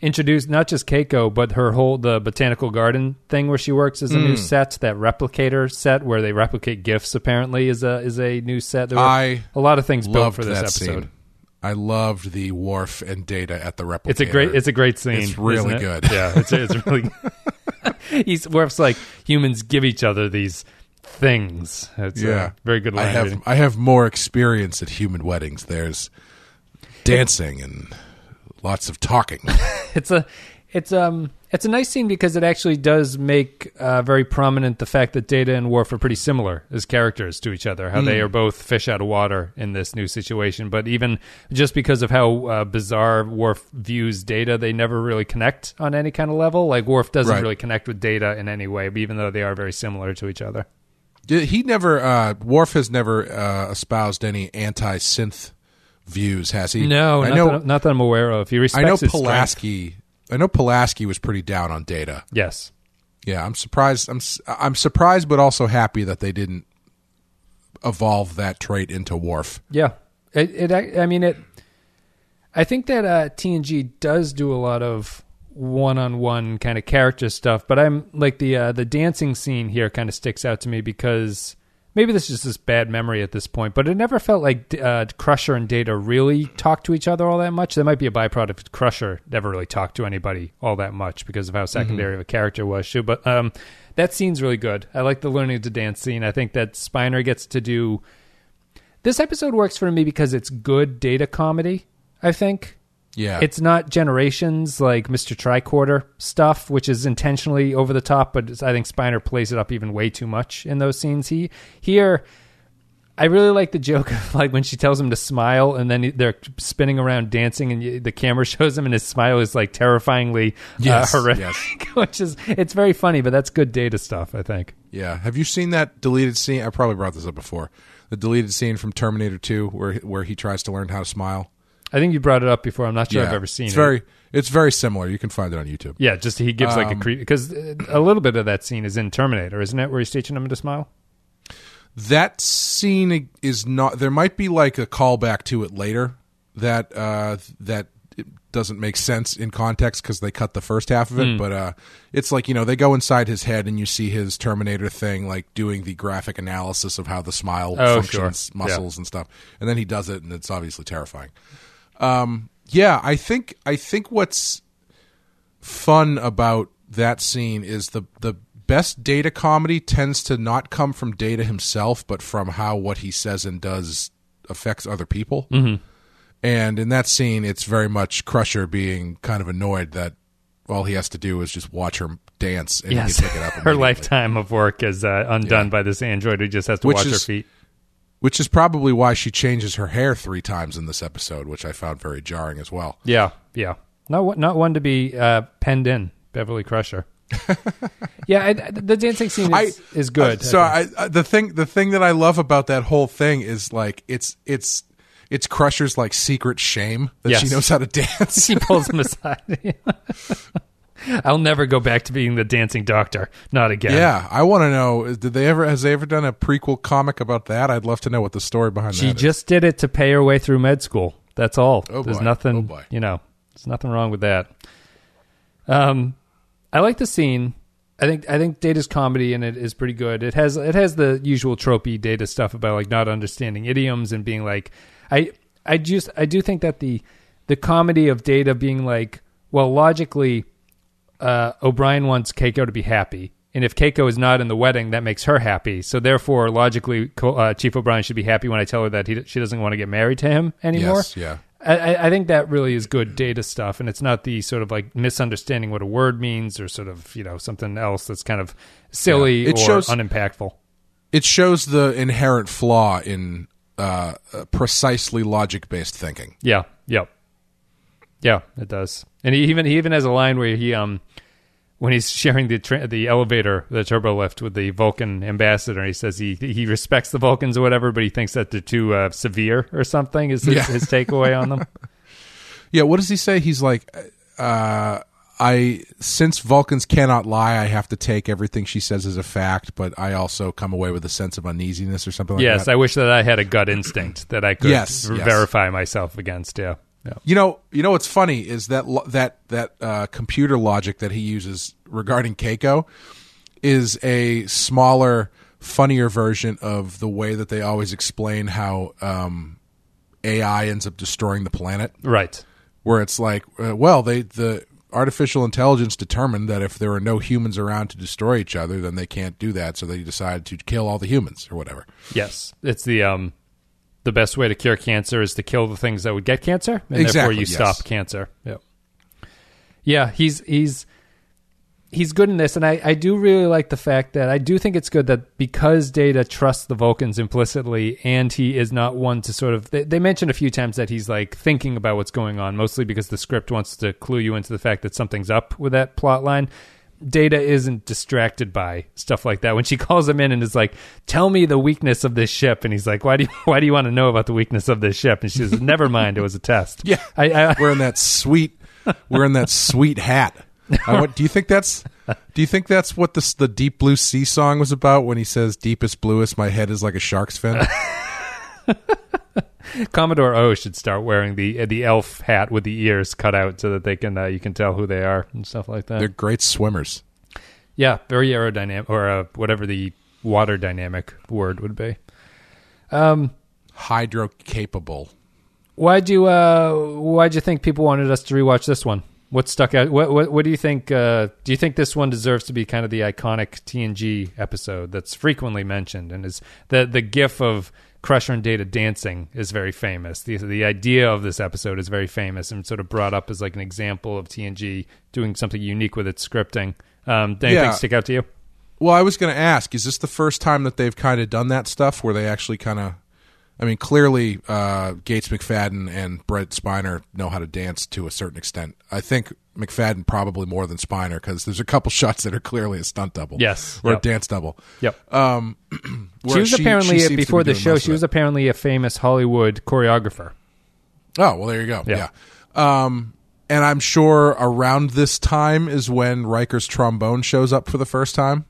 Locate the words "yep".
266.88-267.10, 423.93-424.00, 424.81-425.13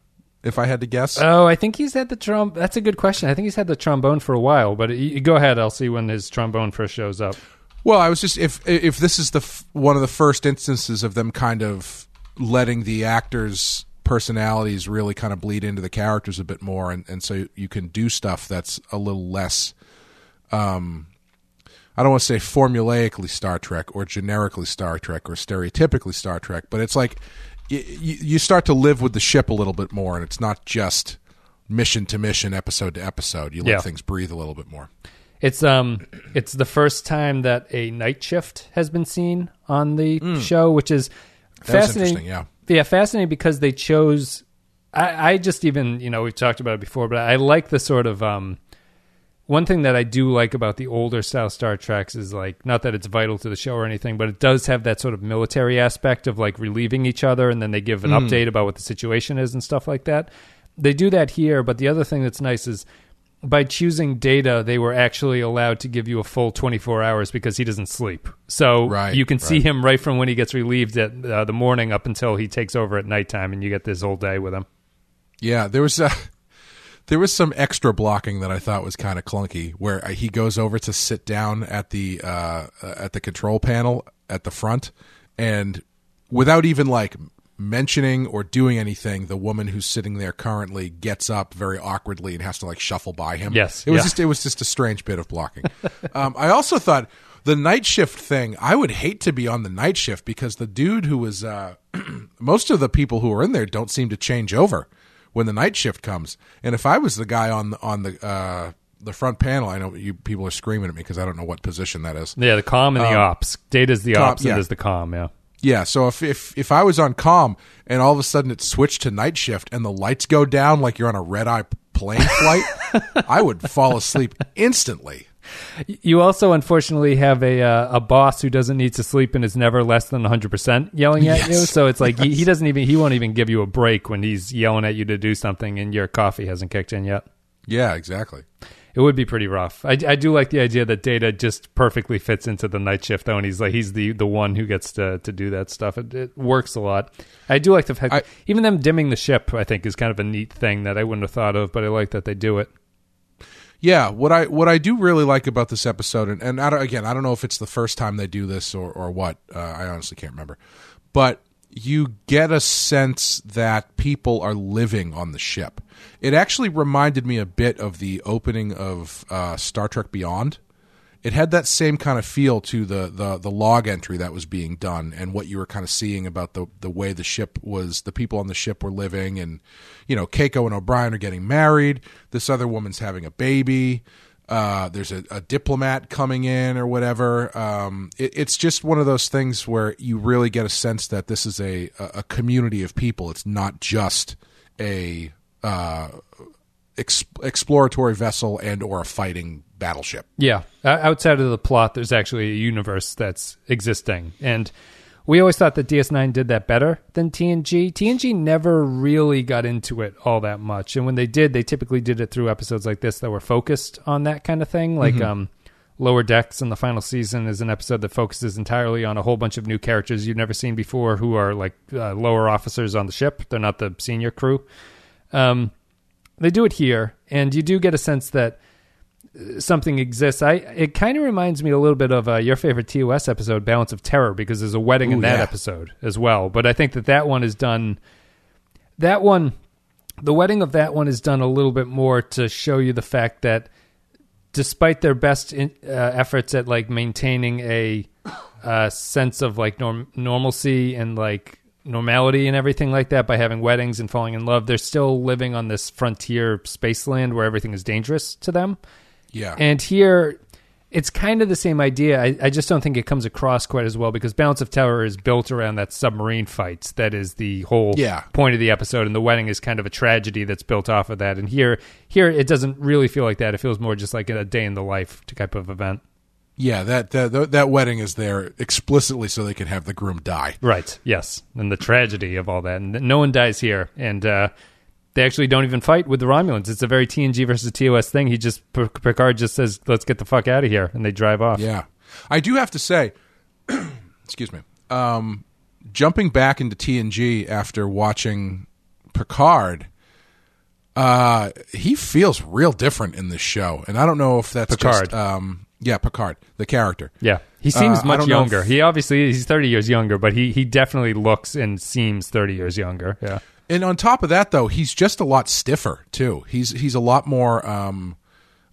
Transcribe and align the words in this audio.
If 0.48 0.58
I 0.58 0.66
had 0.66 0.82
to 0.82 0.88
guess, 0.88 1.20
Oh, 1.22 1.46
I 1.46 1.56
think 1.56 1.76
he's 1.76 1.94
had 1.94 2.10
the 2.10 2.18
trom. 2.18 2.54
That's 2.54 2.78
a 2.78 2.82
good 2.82 2.98
question. 2.98 3.30
I 3.30 3.34
think 3.36 3.44
he's 3.46 3.56
had 3.56 3.68
the 3.68 3.76
trombone 3.76 4.20
for 4.20 4.34
a 4.34 4.40
while. 4.40 4.76
But 4.76 4.90
y- 4.90 5.20
go 5.22 5.36
ahead. 5.36 5.60
I'll 5.60 5.70
see 5.70 5.90
when 5.90 6.10
his 6.10 6.30
trombone 6.30 6.72
first 6.72 6.94
shows 6.94 7.22
up. 7.22 7.36
Well, 7.84 8.00
I 8.00 8.10
was 8.10 8.20
just 8.22 8.38
if 8.38 8.68
if 8.68 8.98
this 8.98 9.20
is 9.20 9.32
the 9.32 9.40
f- 9.40 9.64
one 9.74 9.96
of 9.96 10.02
the 10.02 10.08
first 10.08 10.46
instances 10.46 11.04
of 11.04 11.14
them 11.14 11.32
kind 11.32 11.62
of 11.62 12.08
letting 12.40 12.84
the 12.84 13.06
actors' 13.06 13.86
personalities 14.04 14.88
really 14.88 15.14
kind 15.14 15.32
of 15.34 15.40
bleed 15.42 15.64
into 15.64 15.82
the 15.82 15.90
characters 15.90 16.40
a 16.40 16.44
bit 16.44 16.62
more, 16.62 16.92
and, 16.92 17.06
and 17.08 17.22
so 17.24 17.46
you 17.56 17.68
can 17.68 17.88
do 17.88 18.10
stuff 18.10 18.48
that's 18.48 18.80
a 18.92 18.98
little 18.98 19.30
less. 19.30 19.74
Um, 20.52 21.08
I 21.96 22.04
don't 22.04 22.12
want 22.12 22.22
to 22.22 22.26
say 22.26 22.36
formulaically 22.38 23.30
Star 23.30 23.58
Trek 23.58 23.96
or 23.96 24.06
generically 24.06 24.66
Star 24.66 25.00
Trek 25.00 25.30
or 25.30 25.34
stereotypically 25.34 26.14
Star 26.14 26.40
Trek, 26.40 26.66
but 26.70 26.80
it's 26.80 26.96
like 26.96 27.20
you, 27.70 27.80
you 28.22 28.40
start 28.40 28.66
to 28.66 28.74
live 28.74 29.02
with 29.02 29.14
the 29.14 29.20
ship 29.20 29.50
a 29.50 29.54
little 29.54 29.74
bit 29.74 29.92
more, 29.92 30.16
and 30.16 30.24
it's 30.24 30.40
not 30.40 30.66
just 30.66 31.18
mission 31.70 32.06
to 32.08 32.18
mission, 32.18 32.54
episode 32.54 32.94
to 32.96 33.06
episode. 33.06 33.54
You 33.54 33.64
let 33.64 33.70
Yeah. 33.72 33.80
things 33.82 34.02
breathe 34.02 34.32
a 34.32 34.36
little 34.36 34.56
bit 34.56 34.70
more. 34.72 34.90
It's 35.42 35.62
um, 35.64 36.08
it's 36.34 36.54
the 36.54 36.66
first 36.66 37.06
time 37.06 37.44
that 37.44 37.68
a 37.72 37.92
night 37.92 38.24
shift 38.24 38.70
has 38.72 38.90
been 38.90 39.06
seen 39.06 39.50
on 39.68 39.96
the 39.96 40.40
show, 40.42 40.72
which 40.72 40.90
is. 40.92 41.10
Fascinating. 41.64 42.26
yeah. 42.26 42.46
yeah, 42.68 42.84
fascinating 42.84 43.30
because 43.30 43.60
they 43.60 43.72
chose. 43.72 44.44
I, 44.94 45.34
I 45.34 45.38
just 45.38 45.66
even 45.66 46.00
you 46.00 46.10
know 46.10 46.24
we've 46.24 46.34
talked 46.36 46.60
about 46.60 46.76
it 46.76 46.80
before, 46.80 47.08
but 47.08 47.18
I 47.20 47.36
like 47.36 47.70
the 47.70 47.80
sort 47.80 48.08
of 48.08 48.24
um, 48.24 48.58
one 49.48 49.66
thing 49.66 49.82
that 49.82 49.96
I 49.96 50.04
do 50.04 50.30
like 50.32 50.54
about 50.54 50.78
the 50.78 50.88
older 50.88 51.22
style 51.22 51.50
Star 51.50 51.76
Treks 51.78 52.16
is 52.16 52.34
like 52.34 52.66
not 52.66 52.84
that 52.84 52.94
it's 52.94 53.08
vital 53.08 53.38
to 53.40 53.50
the 53.50 53.56
show 53.56 53.74
or 53.76 53.86
anything, 53.86 54.18
but 54.18 54.30
it 54.30 54.40
does 54.40 54.68
have 54.68 54.84
that 54.84 55.00
sort 55.00 55.14
of 55.14 55.22
military 55.22 55.80
aspect 55.80 56.28
of 56.28 56.38
like 56.38 56.60
relieving 56.60 57.06
each 57.06 57.24
other, 57.24 57.50
and 57.50 57.62
then 57.62 57.72
they 57.72 57.82
give 57.82 58.04
an 58.04 58.12
Mm. 58.12 58.28
update 58.30 58.48
about 58.48 58.66
what 58.66 58.76
the 58.76 58.82
situation 58.82 59.38
is 59.38 59.54
and 59.54 59.64
stuff 59.64 59.88
like 59.88 60.04
that. 60.04 60.30
They 60.78 60.94
do 60.94 61.10
that 61.10 61.32
here, 61.32 61.64
but 61.64 61.80
the 61.80 61.88
other 61.88 62.04
thing 62.04 62.22
that's 62.24 62.40
nice 62.42 62.68
is 62.68 62.86
by 63.44 63.64
choosing 63.64 64.18
data, 64.18 64.64
they 64.66 64.78
were 64.80 64.94
actually 64.94 65.42
allowed 65.42 65.80
to 65.82 65.88
give 65.88 66.08
you 66.08 66.20
a 66.20 66.24
full 66.24 66.52
24 66.52 67.04
hours 67.04 67.30
because 67.32 67.56
he 67.56 67.64
doesn't 67.64 67.86
sleep. 67.88 68.28
So 68.48 68.88
Right, 68.88 69.16
you 69.16 69.26
can 69.26 69.40
see 69.40 69.56
right. 69.56 69.66
him 69.66 69.86
right 69.86 70.00
from 70.00 70.18
when 70.18 70.28
he 70.28 70.36
gets 70.36 70.54
relieved 70.56 70.98
at 70.98 71.24
uh, 71.24 71.46
the 71.46 71.54
morning 71.54 71.92
up 71.92 72.06
until 72.08 72.36
he 72.36 72.48
takes 72.48 72.76
over 72.76 72.98
at 72.98 73.06
nighttime, 73.06 73.54
and 73.54 73.64
you 73.64 73.70
get 73.70 73.84
this 73.86 74.02
whole 74.02 74.18
day 74.18 74.40
with 74.40 74.54
him. 74.54 74.66
Yeah, 75.40 75.68
there 75.68 75.84
was 75.84 76.00
uh, 76.02 76.10
there 77.08 77.20
was 77.20 77.34
some 77.34 77.54
extra 77.56 77.94
blocking 77.94 78.42
that 78.42 78.52
I 78.52 78.60
thought 78.60 78.84
was 78.84 78.96
kind 78.96 79.18
of 79.18 79.26
clunky, 79.26 79.72
where 79.74 80.04
uh, 80.06 80.10
he 80.10 80.30
goes 80.30 80.58
over 80.58 80.78
to 80.80 80.94
sit 80.94 81.26
down 81.26 81.64
at 81.64 81.90
the 81.90 82.22
uh, 82.24 82.68
uh, 82.82 82.94
at 82.98 83.14
the 83.14 83.20
control 83.20 83.60
panel 83.60 84.06
at 84.30 84.44
the 84.44 84.52
front, 84.52 84.92
and 85.38 85.82
without 86.30 86.66
even 86.66 86.88
like 86.88 87.16
mentioning 87.58 88.28
or 88.28 88.44
doing 88.44 88.78
anything, 88.78 89.26
the 89.26 89.38
woman 89.38 89.68
who's 89.68 89.86
sitting 89.86 90.18
there 90.18 90.32
currently 90.32 90.90
gets 90.90 91.30
up 91.30 91.54
very 91.54 91.80
awkwardly 91.80 92.34
and 92.34 92.44
has 92.44 92.60
to 92.60 92.66
like 92.66 92.80
shuffle 92.80 93.14
by 93.14 93.38
him. 93.38 93.54
Yes, 93.54 93.88
it 93.88 93.92
was 93.92 94.00
yeah. 94.00 94.04
just 94.04 94.20
it 94.20 94.26
was 94.26 94.44
just 94.44 94.62
a 94.62 94.66
strange 94.66 95.06
bit 95.06 95.18
of 95.18 95.28
blocking. 95.28 95.64
um, 96.14 96.36
I 96.38 96.50
also 96.50 96.78
thought 96.78 97.10
the 97.46 97.56
night 97.56 97.86
shift 97.86 98.20
thing, 98.20 98.58
I 98.60 98.76
would 98.76 98.92
hate 98.92 99.22
to 99.22 99.32
be 99.32 99.48
on 99.48 99.64
the 99.64 99.70
night 99.70 99.96
shift 99.96 100.26
because 100.26 100.58
the 100.58 100.68
dude 100.68 101.06
who 101.06 101.18
was 101.18 101.46
uh, 101.46 101.76
most 102.40 102.70
of 102.70 102.82
the 102.82 102.90
people 102.90 103.22
who 103.22 103.32
are 103.32 103.42
in 103.42 103.54
there 103.54 103.66
don't 103.66 103.90
seem 103.90 104.10
to 104.10 104.18
change 104.18 104.54
over 104.54 104.90
when 105.38 105.46
the 105.46 105.54
night 105.54 105.76
shift 105.76 106.02
comes. 106.02 106.36
And 106.64 106.74
if 106.74 106.86
I 106.88 106.98
was 106.98 107.16
the 107.16 107.26
guy 107.26 107.52
on 107.52 107.70
the 107.70 107.80
on 107.82 108.02
the 108.02 108.26
uh, 108.26 108.72
the 109.00 109.14
front 109.14 109.38
panel, 109.38 109.70
I 109.70 109.78
know 109.78 109.94
you 109.94 110.16
people 110.16 110.48
are 110.48 110.52
screaming 110.52 110.90
at 110.90 110.96
me 110.96 111.02
because 111.04 111.20
I 111.20 111.26
don't 111.26 111.38
know 111.38 111.44
what 111.44 111.62
position 111.62 112.02
that 112.02 112.16
is. 112.16 112.34
Yeah, 112.38 112.56
the 112.56 112.64
com 112.64 112.98
and 112.98 113.06
the 113.06 113.10
Um, 113.12 113.18
ops. 113.18 113.58
Data's 113.70 114.02
the 114.02 114.14
com- 114.14 114.24
ops 114.24 114.44
yeah. 114.44 114.50
and 114.52 114.58
there's 114.58 114.68
the 114.70 114.76
com, 114.76 115.14
yeah. 115.14 115.28
Yeah, 115.62 115.84
so 115.86 116.08
if, 116.08 116.24
if 116.24 116.58
if 116.58 116.72
I 116.72 116.82
was 116.84 117.00
on 117.00 117.14
com 117.14 117.56
and 117.86 118.02
all 118.02 118.14
of 118.14 118.20
a 118.20 118.24
sudden 118.24 118.50
it 118.52 118.62
switched 118.62 119.04
to 119.04 119.12
night 119.12 119.38
shift 119.38 119.70
and 119.72 119.86
the 119.86 119.92
lights 119.92 120.26
go 120.26 120.44
down 120.46 120.82
like 120.82 120.98
you're 121.00 121.10
on 121.10 121.16
a 121.16 121.22
red 121.22 121.48
eye 121.48 121.66
plane 121.94 122.20
flight, 122.40 122.64
I 123.28 123.42
would 123.44 123.62
fall 123.70 123.96
asleep 123.98 124.34
instantly. 124.56 125.28
You 126.02 126.22
also 126.22 126.54
unfortunately 126.54 127.16
have 127.18 127.44
a 127.44 127.62
uh, 127.62 127.98
a 127.98 128.00
boss 128.00 128.42
who 128.42 128.50
doesn't 128.50 128.78
need 128.78 128.94
to 128.96 129.04
sleep 129.04 129.36
and 129.36 129.44
is 129.46 129.56
never 129.56 129.84
less 129.84 130.10
than 130.10 130.24
100% 130.24 130.90
yelling 130.94 131.28
at 131.28 131.48
you. 131.48 131.54
So 131.56 131.88
it's 131.88 132.00
like 132.02 132.20
he, 132.20 132.34
he 132.34 132.44
doesn't 132.44 132.66
even 132.68 132.86
he 132.88 132.96
won't 132.96 133.14
even 133.14 133.34
give 133.34 133.50
you 133.50 133.62
a 133.62 133.68
break 133.68 134.10
when 134.10 134.24
he's 134.24 134.54
yelling 134.54 134.86
at 134.86 134.96
you 134.96 135.06
to 135.06 135.18
do 135.18 135.36
something 135.36 135.80
and 135.80 135.94
your 135.94 136.08
coffee 136.08 136.46
hasn't 136.46 136.72
kicked 136.72 136.94
in 136.94 137.04
yet. 137.06 137.26
Yeah, 137.66 137.96
exactly. 137.96 138.44
It 138.96 139.02
would 139.02 139.16
be 139.16 139.26
pretty 139.26 139.46
rough. 139.46 139.86
I, 139.86 139.92
I 139.92 140.16
do 140.16 140.34
like 140.34 140.50
the 140.50 140.60
idea 140.60 140.84
that 140.84 141.04
Data 141.04 141.32
just 141.32 141.76
perfectly 141.76 142.18
fits 142.18 142.48
into 142.48 142.68
the 142.68 142.80
night 142.80 143.06
shift 143.06 143.28
though, 143.28 143.38
and 143.38 143.46
he's 143.46 143.62
like 143.62 143.72
he's 143.72 143.94
the 143.94 144.12
the 144.14 144.26
one 144.26 144.56
who 144.56 144.66
gets 144.66 144.92
to 144.94 145.20
to 145.20 145.32
do 145.32 145.52
that 145.52 145.70
stuff. 145.70 146.00
It, 146.00 146.14
it 146.16 146.36
works 146.38 146.74
a 146.76 146.80
lot. 146.80 147.14
I 147.48 147.60
do 147.60 147.74
like 147.74 147.86
the 147.86 147.94
fact 147.94 148.14
I- 148.16 148.24
even 148.48 148.64
them 148.64 148.80
dimming 148.80 149.12
the 149.12 149.16
ship. 149.16 149.54
I 149.54 149.64
think 149.66 149.86
is 149.86 149.96
kind 149.96 150.10
of 150.10 150.20
a 150.20 150.24
neat 150.24 150.52
thing 150.52 150.84
that 150.84 150.98
I 150.98 151.04
wouldn't 151.04 151.22
have 151.24 151.30
thought 151.32 151.56
of, 151.56 151.72
but 151.72 151.84
I 151.84 151.90
like 151.90 152.10
that 152.12 152.26
they 152.26 152.34
do 152.34 152.58
it. 152.58 152.70
Yeah, 153.80 154.10
what 154.10 154.32
I 154.32 154.46
what 154.48 154.68
I 154.68 154.80
do 154.80 154.98
really 154.98 155.24
like 155.24 155.46
about 155.46 155.70
this 155.70 155.86
episode, 155.86 156.30
and, 156.30 156.42
and 156.42 156.60
I 156.60 156.84
again, 156.84 157.06
I 157.06 157.14
don't 157.14 157.24
know 157.24 157.34
if 157.34 157.44
it's 157.44 157.58
the 157.58 157.68
first 157.68 157.98
time 157.98 158.18
they 158.18 158.28
do 158.28 158.46
this 158.46 158.74
or 158.74 158.92
or 158.92 159.12
what. 159.12 159.38
Uh, 159.54 159.60
I 159.60 159.88
honestly 159.88 160.16
can't 160.16 160.34
remember, 160.34 160.58
but 161.14 161.42
you 161.70 162.16
get 162.26 162.52
a 162.52 162.60
sense 162.60 163.40
that 163.46 163.96
people 163.98 164.42
are 164.42 164.56
living 164.56 165.14
on 165.14 165.32
the 165.32 165.40
ship. 165.40 165.82
It 166.22 166.34
actually 166.34 166.70
reminded 166.70 167.26
me 167.26 167.38
a 167.38 167.46
bit 167.46 167.80
of 167.80 168.00
the 168.00 168.22
opening 168.26 168.74
of 168.74 169.26
uh, 169.30 169.58
Star 169.58 169.88
Trek 169.88 170.12
Beyond. 170.12 170.58
It 171.24 171.34
had 171.34 171.52
that 171.52 171.68
same 171.68 171.98
kind 171.98 172.18
of 172.20 172.26
feel 172.26 172.62
to 172.62 172.86
the, 172.86 173.12
the 173.14 173.38
the 173.38 173.52
log 173.52 173.88
entry 173.88 174.18
that 174.18 174.34
was 174.34 174.46
being 174.46 174.76
done 174.76 175.14
and 175.16 175.34
what 175.34 175.48
you 175.48 175.58
were 175.58 175.66
kind 175.66 175.84
of 175.84 175.90
seeing 175.90 176.26
about 176.26 176.54
the 176.54 176.68
the 176.80 176.90
way 176.90 177.14
the 177.14 177.24
ship 177.24 177.60
was 177.62 178.02
the 178.04 178.12
people 178.12 178.40
on 178.40 178.48
the 178.48 178.54
ship 178.54 178.84
were 178.84 178.92
living 178.92 179.40
and 179.40 179.60
you 180.08 180.16
know 180.16 180.28
Keiko 180.28 180.66
and 180.66 180.74
O'Brien 180.74 181.14
are 181.14 181.18
getting 181.18 181.48
married. 181.48 182.02
This 182.32 182.50
other 182.50 182.68
woman's 182.68 183.00
having 183.00 183.26
a 183.26 183.32
baby. 183.32 184.04
Uh, 184.50 184.88
there's 184.88 185.12
a, 185.12 185.26
a 185.30 185.42
diplomat 185.42 186.10
coming 186.10 186.46
in 186.46 186.78
or 186.78 186.88
whatever. 186.88 187.56
Um, 187.58 188.10
it, 188.18 188.32
it's 188.34 188.56
just 188.56 188.82
one 188.82 188.98
of 188.98 189.06
those 189.06 189.28
things 189.28 189.68
where 189.68 189.94
you 190.00 190.18
really 190.18 190.50
get 190.50 190.66
a 190.66 190.70
sense 190.70 191.08
that 191.08 191.28
this 191.28 191.46
is 191.46 191.60
a 191.60 191.90
a 192.00 192.24
community 192.24 192.84
of 192.84 192.96
people. 192.96 193.30
It's 193.30 193.46
not 193.46 193.82
just 193.82 194.38
a 194.80 195.34
uh, 195.64 196.10
ex- 196.98 197.26
exploratory 197.44 198.16
vessel 198.16 198.60
and 198.60 198.82
or 198.82 199.02
a 199.02 199.06
fighting 199.06 199.64
battleship 199.80 200.26
Yeah, 200.38 200.64
outside 200.84 201.40
of 201.40 201.50
the 201.50 201.58
plot, 201.58 201.94
there's 201.94 202.12
actually 202.12 202.52
a 202.52 202.56
universe 202.56 203.16
that's 203.16 203.58
existing, 203.68 204.34
and 204.42 204.72
we 205.26 205.40
always 205.40 205.58
thought 205.58 205.76
that 205.76 205.88
DS9 205.88 206.32
did 206.32 206.48
that 206.48 206.68
better 206.68 207.00
than 207.14 207.32
TNG. 207.32 207.92
TNG 207.92 208.34
never 208.34 208.86
really 208.86 209.44
got 209.44 209.66
into 209.66 210.02
it 210.02 210.16
all 210.24 210.40
that 210.42 210.60
much, 210.60 210.96
and 210.96 211.06
when 211.06 211.16
they 211.16 211.28
did, 211.28 211.54
they 211.54 211.64
typically 211.64 212.02
did 212.02 212.20
it 212.20 212.32
through 212.32 212.50
episodes 212.50 212.86
like 212.86 213.02
this 213.02 213.20
that 213.20 213.30
were 213.30 213.40
focused 213.40 214.00
on 214.06 214.24
that 214.24 214.44
kind 214.44 214.62
of 214.62 214.70
thing, 214.70 214.98
like 214.98 215.22
um. 215.22 215.50
Lower 216.00 216.22
Decks 216.22 216.62
in 216.62 216.70
the 216.70 216.76
final 216.76 217.02
season 217.02 217.48
is 217.48 217.60
an 217.60 217.72
episode 217.72 218.02
that 218.02 218.10
focuses 218.10 218.56
entirely 218.56 219.04
on 219.04 219.18
a 219.18 219.24
whole 219.24 219.36
bunch 219.36 219.58
of 219.58 219.66
new 219.66 219.80
characters 219.80 220.28
you've 220.28 220.38
never 220.38 220.54
seen 220.54 220.76
before 220.76 221.18
who 221.18 221.34
are 221.34 221.56
like 221.56 221.74
uh, 221.92 222.14
lower 222.14 222.48
officers 222.48 222.94
on 222.94 223.08
the 223.08 223.12
ship. 223.12 223.44
They're 223.50 223.60
not 223.60 223.80
the 223.80 223.96
senior 223.98 224.30
crew. 224.30 224.64
Um, 225.34 225.72
they 226.38 226.52
do 226.52 226.66
it 226.66 226.74
here, 226.74 227.16
and 227.32 227.54
you 227.54 227.64
do 227.64 227.80
get 227.80 227.96
a 227.96 227.98
sense 227.98 228.30
that 228.30 228.60
something 229.60 230.00
exists. 230.00 230.42
I 230.42 230.54
it 230.54 230.94
kind 230.94 231.18
of 231.18 231.24
reminds 231.24 231.64
me 231.64 231.72
a 231.72 231.78
little 231.78 231.96
bit 231.96 232.12
of 232.12 232.28
uh, 232.28 232.38
your 232.38 232.56
favorite 232.56 232.88
TOS 232.88 233.28
episode, 233.28 233.66
Balance 233.66 233.94
of 233.94 234.02
Terror, 234.02 234.34
because 234.34 234.60
there's 234.60 234.74
a 234.74 234.80
wedding 234.80 235.12
in 235.12 235.22
that 235.22 235.38
yeah. 235.38 235.44
episode 235.44 235.92
as 236.02 236.18
well. 236.18 236.50
But 236.50 236.66
I 236.66 236.74
think 236.74 236.94
that 236.94 237.06
that 237.06 237.28
one 237.28 237.44
is 237.44 237.56
done. 237.56 238.00
That 238.98 239.22
one, 239.22 239.54
the 240.22 240.34
wedding 240.34 240.62
of 240.62 240.72
that 240.72 240.94
one 240.94 241.08
is 241.08 241.22
done 241.22 241.42
a 241.42 241.48
little 241.48 241.72
bit 241.72 241.88
more 241.88 242.22
to 242.22 242.50
show 242.50 242.80
you 242.80 242.94
the 242.94 243.02
fact 243.02 243.44
that, 243.44 243.70
despite 244.54 245.02
their 245.02 245.16
best 245.16 245.54
in, 245.54 245.72
uh, 245.86 245.92
efforts 245.92 246.56
at 246.56 246.68
like 246.68 246.90
maintaining 246.90 247.60
a 247.60 248.08
uh, 248.64 248.90
sense 248.90 249.42
of 249.42 249.58
like 249.58 249.80
norm- 249.80 250.08
normalcy 250.16 250.96
and 250.96 251.16
like 251.16 251.60
normality 251.86 252.48
and 252.48 252.56
everything 252.56 252.92
like 252.92 253.10
that 253.10 253.28
by 253.28 253.38
having 253.38 253.62
weddings 253.62 254.00
and 254.00 254.10
falling 254.10 254.34
in 254.34 254.46
love, 254.46 254.66
they're 254.66 254.78
still 254.78 255.24
living 255.24 255.54
on 255.54 255.68
this 255.68 255.90
frontier 255.90 256.60
space 256.66 257.08
land 257.08 257.34
where 257.34 257.46
everything 257.46 257.74
is 257.74 257.84
dangerous 257.84 258.36
to 258.36 258.52
them. 258.52 258.78
Yeah 259.32 259.56
And 259.58 259.82
here, 259.82 260.40
it's 260.90 261.10
kind 261.10 261.42
of 261.42 261.50
the 261.50 261.56
same 261.56 261.82
idea. 261.82 262.22
I, 262.22 262.38
I 262.44 262.50
just 262.50 262.70
don't 262.70 262.80
think 262.82 262.96
it 262.96 263.06
comes 263.06 263.26
across 263.26 263.66
quite 263.66 263.86
as 263.86 263.98
well 263.98 264.12
because 264.14 264.34
Balance 264.34 264.62
of 264.62 264.70
Terror 264.70 265.04
is 265.04 265.18
built 265.18 265.52
around 265.52 265.76
that 265.76 265.92
submarine 265.92 266.46
fight. 266.46 266.94
That 266.96 267.14
is 267.14 267.34
the 267.34 267.64
whole 267.64 267.94
Yeah. 267.98 268.22
point 268.32 268.54
of 268.54 268.60
the 268.62 268.72
episode, 268.72 269.06
and 269.06 269.14
the 269.14 269.20
wedding 269.22 269.50
is 269.50 269.60
kind 269.60 269.80
of 269.82 269.86
a 269.86 269.90
tragedy 269.90 270.46
that's 270.46 270.64
built 270.64 270.88
off 270.88 271.10
of 271.10 271.20
that. 271.20 271.38
And 271.38 271.50
here, 271.50 271.80
here 272.08 272.30
it 272.30 272.48
doesn't 272.48 272.78
really 272.80 273.10
feel 273.10 273.26
like 273.26 273.40
that. 273.40 273.54
It 273.54 273.58
feels 273.58 273.80
more 273.80 273.96
just 273.98 274.14
like 274.14 274.30
a 274.30 274.46
day 274.46 274.64
in 274.64 274.76
the 274.76 274.84
life 274.84 275.26
type 275.26 275.56
of 275.56 275.70
event. 275.70 276.00
Yeah, 276.56 276.82
that 276.84 277.12
that 277.12 277.52
that 277.52 277.70
wedding 277.70 278.00
is 278.00 278.16
there 278.16 278.52
explicitly 278.58 279.28
so 279.28 279.44
they 279.44 279.54
can 279.54 279.68
have 279.68 279.84
the 279.86 279.94
groom 279.94 280.22
die. 280.24 280.56
Right. 280.62 280.98
Yes. 281.04 281.44
And 281.54 281.72
the 281.72 281.78
tragedy 281.78 282.36
of 282.38 282.50
all 282.50 282.62
that. 282.64 282.78
And 282.82 282.94
no 283.02 283.20
one 283.20 283.32
dies 283.32 283.60
here. 283.60 283.90
And 283.96 284.26
uh, 284.26 284.50
they 285.18 285.26
actually 285.26 285.48
don't 285.48 285.64
even 285.64 285.82
fight 285.82 286.06
with 286.08 286.20
the 286.20 286.28
Romulans. 286.28 286.70
It's 286.70 286.84
a 286.84 286.88
very 286.88 287.08
TNG 287.08 287.48
versus 287.48 287.72
TOS 287.72 288.12
thing. 288.12 288.28
He 288.28 288.38
just 288.38 288.62
Picard 288.74 289.38
just 289.38 289.56
says, 289.56 289.80
"Let's 289.88 290.06
get 290.06 290.20
the 290.20 290.26
fuck 290.26 290.48
out 290.48 290.64
of 290.64 290.70
here," 290.70 290.92
and 290.94 291.04
they 291.04 291.12
drive 291.12 291.42
off. 291.42 291.60
Yeah, 291.60 291.86
I 292.30 292.40
do 292.40 292.54
have 292.56 292.70
to 292.72 292.80
say, 292.80 293.14
excuse 294.24 294.54
me, 294.54 294.60
um, 294.92 295.44
jumping 295.92 296.30
back 296.30 296.62
into 296.62 296.76
TNG 296.76 297.50
after 297.50 297.88
watching 297.88 298.68
Picard, 299.14 299.88
uh, 300.96 301.50
he 301.74 301.96
feels 301.96 302.42
real 302.44 302.72
different 302.72 303.16
in 303.16 303.30
this 303.30 303.42
show, 303.42 303.84
and 303.88 303.98
I 303.98 304.06
don't 304.06 304.18
know 304.18 304.40
if 304.40 304.52
that's 304.54 304.76
Picard. 304.76 305.06
Just, 305.10 305.14
um, 305.14 305.66
yeah, 305.80 305.98
Picard, 305.98 306.38
the 306.58 306.66
character. 306.66 307.12
Yeah. 307.22 307.40
He 307.60 307.72
seems 307.72 308.00
Uh, 308.00 308.06
much 308.06 308.28
younger. 308.28 308.60
if- 308.62 308.68
He 308.68 308.82
obviously 308.82 309.26
he's 309.28 309.46
30 309.46 309.68
years 309.68 309.90
younger, 309.90 310.18
but 310.20 310.34
he 310.34 310.52
he 310.52 310.64
definitely 310.64 311.14
looks 311.14 311.56
and 311.56 311.82
seems 311.82 312.30
30 312.30 312.54
years 312.54 312.78
younger. 312.78 313.18
Yeah. 313.22 313.40
And 313.70 313.84
on 313.84 313.96
top 313.96 314.24
of 314.24 314.30
that, 314.30 314.52
though, 314.52 314.68
he's 314.68 314.94
just 314.94 315.20
a 315.20 315.26
lot 315.26 315.50
stiffer 315.50 316.06
too. 316.12 316.44
He's 316.48 316.72
he's 316.72 316.96
a 316.96 317.00
lot 317.00 317.28
more. 317.28 317.68
Um, 317.68 318.16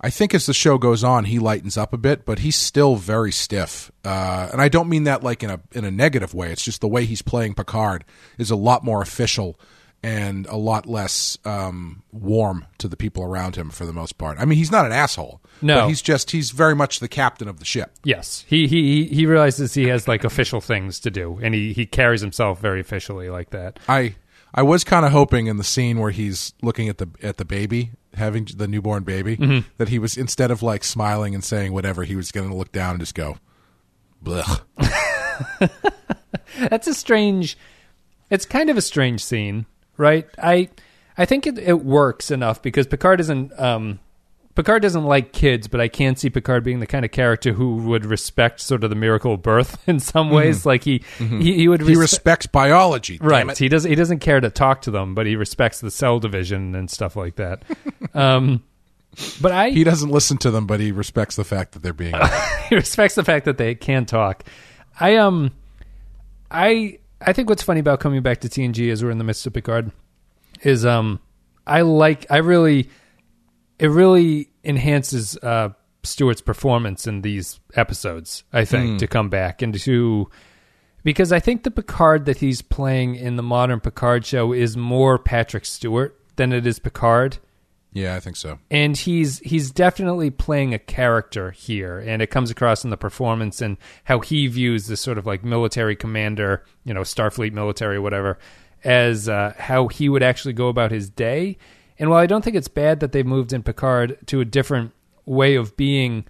I 0.00 0.10
think 0.10 0.34
as 0.34 0.46
the 0.46 0.52
show 0.54 0.76
goes 0.76 1.02
on, 1.02 1.24
he 1.24 1.38
lightens 1.38 1.78
up 1.78 1.92
a 1.92 1.96
bit, 1.96 2.26
but 2.26 2.40
he's 2.40 2.56
still 2.56 2.96
very 2.96 3.32
stiff. 3.32 3.90
Uh, 4.04 4.50
and 4.52 4.60
I 4.60 4.68
don't 4.68 4.88
mean 4.88 5.04
that 5.04 5.22
like 5.22 5.42
in 5.42 5.50
a 5.50 5.60
in 5.72 5.84
a 5.84 5.90
negative 5.90 6.34
way. 6.34 6.52
It's 6.52 6.64
just 6.64 6.80
the 6.80 6.88
way 6.88 7.06
he's 7.06 7.22
playing 7.22 7.54
Picard 7.54 8.04
is 8.38 8.50
a 8.50 8.56
lot 8.56 8.84
more 8.84 9.02
official 9.02 9.58
and 10.04 10.46
a 10.48 10.56
lot 10.56 10.84
less 10.84 11.38
um, 11.46 12.02
warm 12.12 12.66
to 12.76 12.86
the 12.86 12.96
people 12.96 13.24
around 13.24 13.56
him 13.56 13.70
for 13.70 13.86
the 13.86 13.92
most 13.94 14.18
part. 14.18 14.38
I 14.38 14.44
mean, 14.44 14.58
he's 14.58 14.70
not 14.70 14.84
an 14.84 14.92
asshole. 14.92 15.40
No. 15.62 15.80
but 15.80 15.88
he's 15.88 16.02
just 16.02 16.30
he's 16.32 16.50
very 16.50 16.74
much 16.76 17.00
the 17.00 17.08
captain 17.08 17.48
of 17.48 17.58
the 17.58 17.64
ship. 17.64 17.90
Yes. 18.04 18.44
He 18.46 18.66
he 18.66 19.06
he 19.06 19.24
realizes 19.24 19.72
he 19.72 19.88
has 19.88 20.06
like 20.06 20.22
official 20.22 20.60
things 20.60 21.00
to 21.00 21.10
do 21.10 21.40
and 21.42 21.54
he 21.54 21.72
he 21.72 21.86
carries 21.86 22.20
himself 22.20 22.60
very 22.60 22.80
officially 22.80 23.30
like 23.30 23.50
that. 23.50 23.80
I 23.88 24.16
I 24.56 24.62
was 24.62 24.84
kind 24.84 25.04
of 25.04 25.10
hoping 25.10 25.48
in 25.48 25.56
the 25.56 25.64
scene 25.64 25.98
where 25.98 26.12
he's 26.12 26.52
looking 26.62 26.88
at 26.88 26.98
the 26.98 27.08
at 27.22 27.38
the 27.38 27.44
baby, 27.44 27.90
having 28.14 28.46
the 28.56 28.68
newborn 28.68 29.02
baby, 29.02 29.36
Mm-hmm. 29.36 29.68
that 29.78 29.88
he 29.88 29.98
was 29.98 30.16
instead 30.16 30.50
of 30.52 30.62
like 30.62 30.84
smiling 30.84 31.34
and 31.34 31.42
saying 31.42 31.72
whatever, 31.72 32.04
he 32.04 32.14
was 32.14 32.30
going 32.30 32.48
to 32.48 32.54
look 32.54 32.70
down 32.70 32.90
and 32.92 33.00
just 33.00 33.14
go, 33.14 33.38
Blech. 34.22 34.60
That's 36.70 36.86
a 36.86 36.94
strange 36.94 37.58
it's 38.30 38.46
kind 38.46 38.70
of 38.70 38.76
a 38.76 38.82
strange 38.82 39.22
scene, 39.24 39.66
right? 39.96 40.26
I 40.38 40.70
I 41.18 41.24
think 41.24 41.46
it, 41.46 41.58
it 41.58 41.84
works 41.84 42.30
enough 42.30 42.62
because 42.62 42.86
Picard 42.86 43.20
isn't 43.20 43.52
um 43.60 43.98
Picard 44.54 44.82
doesn't 44.82 45.04
like 45.04 45.32
kids, 45.32 45.66
but 45.66 45.80
I 45.80 45.88
can 45.88 46.14
see 46.14 46.30
Picard 46.30 46.62
being 46.62 46.78
the 46.78 46.86
kind 46.86 47.04
of 47.04 47.10
character 47.10 47.52
who 47.52 47.76
would 47.88 48.06
respect 48.06 48.60
sort 48.60 48.84
of 48.84 48.90
the 48.90 48.96
miracle 48.96 49.34
of 49.34 49.42
birth 49.42 49.76
in 49.88 49.98
some 49.98 50.30
ways. 50.30 50.64
Like 50.64 50.84
he, 50.84 51.02
he 51.18 51.54
he 51.54 51.68
would 51.68 51.80
He 51.80 51.96
respects 51.96 52.46
biology. 52.46 53.18
right. 53.20 53.56
He 53.58 53.68
doesn't 53.68 53.90
he 53.90 53.96
doesn't 53.96 54.20
care 54.20 54.40
to 54.40 54.50
talk 54.50 54.82
to 54.82 54.90
them, 54.92 55.14
but 55.14 55.26
he 55.26 55.34
respects 55.36 55.80
the 55.80 55.90
cell 55.90 56.20
division 56.20 56.74
and 56.76 56.88
stuff 56.90 57.16
like 57.16 57.36
that. 57.36 57.64
um, 58.14 58.62
but 59.40 59.50
I 59.50 59.70
He 59.70 59.82
doesn't 59.82 60.10
listen 60.10 60.38
to 60.38 60.50
them, 60.52 60.66
but 60.66 60.78
he 60.78 60.92
respects 60.92 61.34
the 61.36 61.44
fact 61.44 61.72
that 61.72 61.82
they're 61.82 61.92
being. 61.92 62.14
he 62.68 62.76
respects 62.76 63.16
the 63.16 63.24
fact 63.24 63.46
that 63.46 63.58
they 63.58 63.74
can 63.74 64.06
talk. 64.06 64.44
I 65.00 65.16
um, 65.16 65.50
I 66.50 66.98
I 67.20 67.32
think 67.32 67.48
what's 67.48 67.62
funny 67.64 67.80
about 67.80 67.98
coming 67.98 68.22
back 68.22 68.40
to 68.42 68.48
TNG 68.48 68.92
as 68.92 69.02
we're 69.02 69.10
in 69.10 69.18
the 69.18 69.24
midst 69.24 69.46
of 69.46 69.52
Picard 69.52 69.90
is 70.62 70.86
um, 70.86 71.18
I 71.66 71.80
like 71.80 72.26
I 72.30 72.36
really 72.36 72.88
it 73.78 73.88
really 73.88 74.50
enhances 74.64 75.36
uh 75.38 75.70
Stewart's 76.02 76.42
performance 76.42 77.06
in 77.06 77.22
these 77.22 77.60
episodes. 77.76 78.44
I 78.52 78.64
think 78.66 78.98
to 79.00 79.06
come 79.06 79.30
back 79.30 79.62
and 79.62 79.78
to 79.80 80.28
because 81.02 81.32
I 81.32 81.40
think 81.40 81.62
the 81.64 81.70
Picard 81.70 82.26
that 82.26 82.38
he's 82.38 82.62
playing 82.62 83.14
in 83.16 83.36
the 83.36 83.42
modern 83.42 83.80
Picard 83.80 84.24
show 84.26 84.52
is 84.52 84.76
more 84.76 85.18
Patrick 85.18 85.64
Stewart 85.64 86.18
than 86.36 86.52
it 86.52 86.66
is 86.66 86.78
Picard 86.78 87.38
Yeah, 87.92 88.16
I 88.16 88.20
think 88.20 88.36
so. 88.36 88.58
and 88.70 88.96
he's 88.96 89.38
he's 89.40 89.70
definitely 89.70 90.30
playing 90.30 90.74
a 90.74 90.78
character 90.78 91.50
here 91.52 91.98
and 91.98 92.20
it 92.20 92.26
comes 92.28 92.50
across 92.50 92.84
in 92.84 92.90
the 92.90 92.96
performance 92.98 93.62
and 93.62 93.76
how 94.04 94.20
he 94.20 94.46
views 94.46 94.86
this 94.88 95.00
sort 95.00 95.16
of 95.16 95.24
like 95.26 95.42
military 95.44 95.96
commander 95.96 96.64
you 96.84 96.92
know 96.92 97.00
starfleet 97.02 97.52
military 97.52 97.98
whatever 97.98 98.38
as 98.82 99.26
uh, 99.28 99.54
how 99.56 99.88
he 99.88 100.08
would 100.10 100.22
actually 100.22 100.52
go 100.52 100.68
about 100.68 100.90
his 100.90 101.08
day 101.08 101.56
and 101.98 102.10
while 102.10 102.18
i 102.18 102.26
don't 102.26 102.42
think 102.42 102.56
it's 102.56 102.68
bad 102.68 103.00
that 103.00 103.12
they've 103.12 103.26
moved 103.26 103.52
in 103.52 103.62
picard 103.62 104.16
to 104.26 104.40
a 104.40 104.44
different 104.44 104.92
way 105.26 105.54
of 105.54 105.76
being 105.76 106.24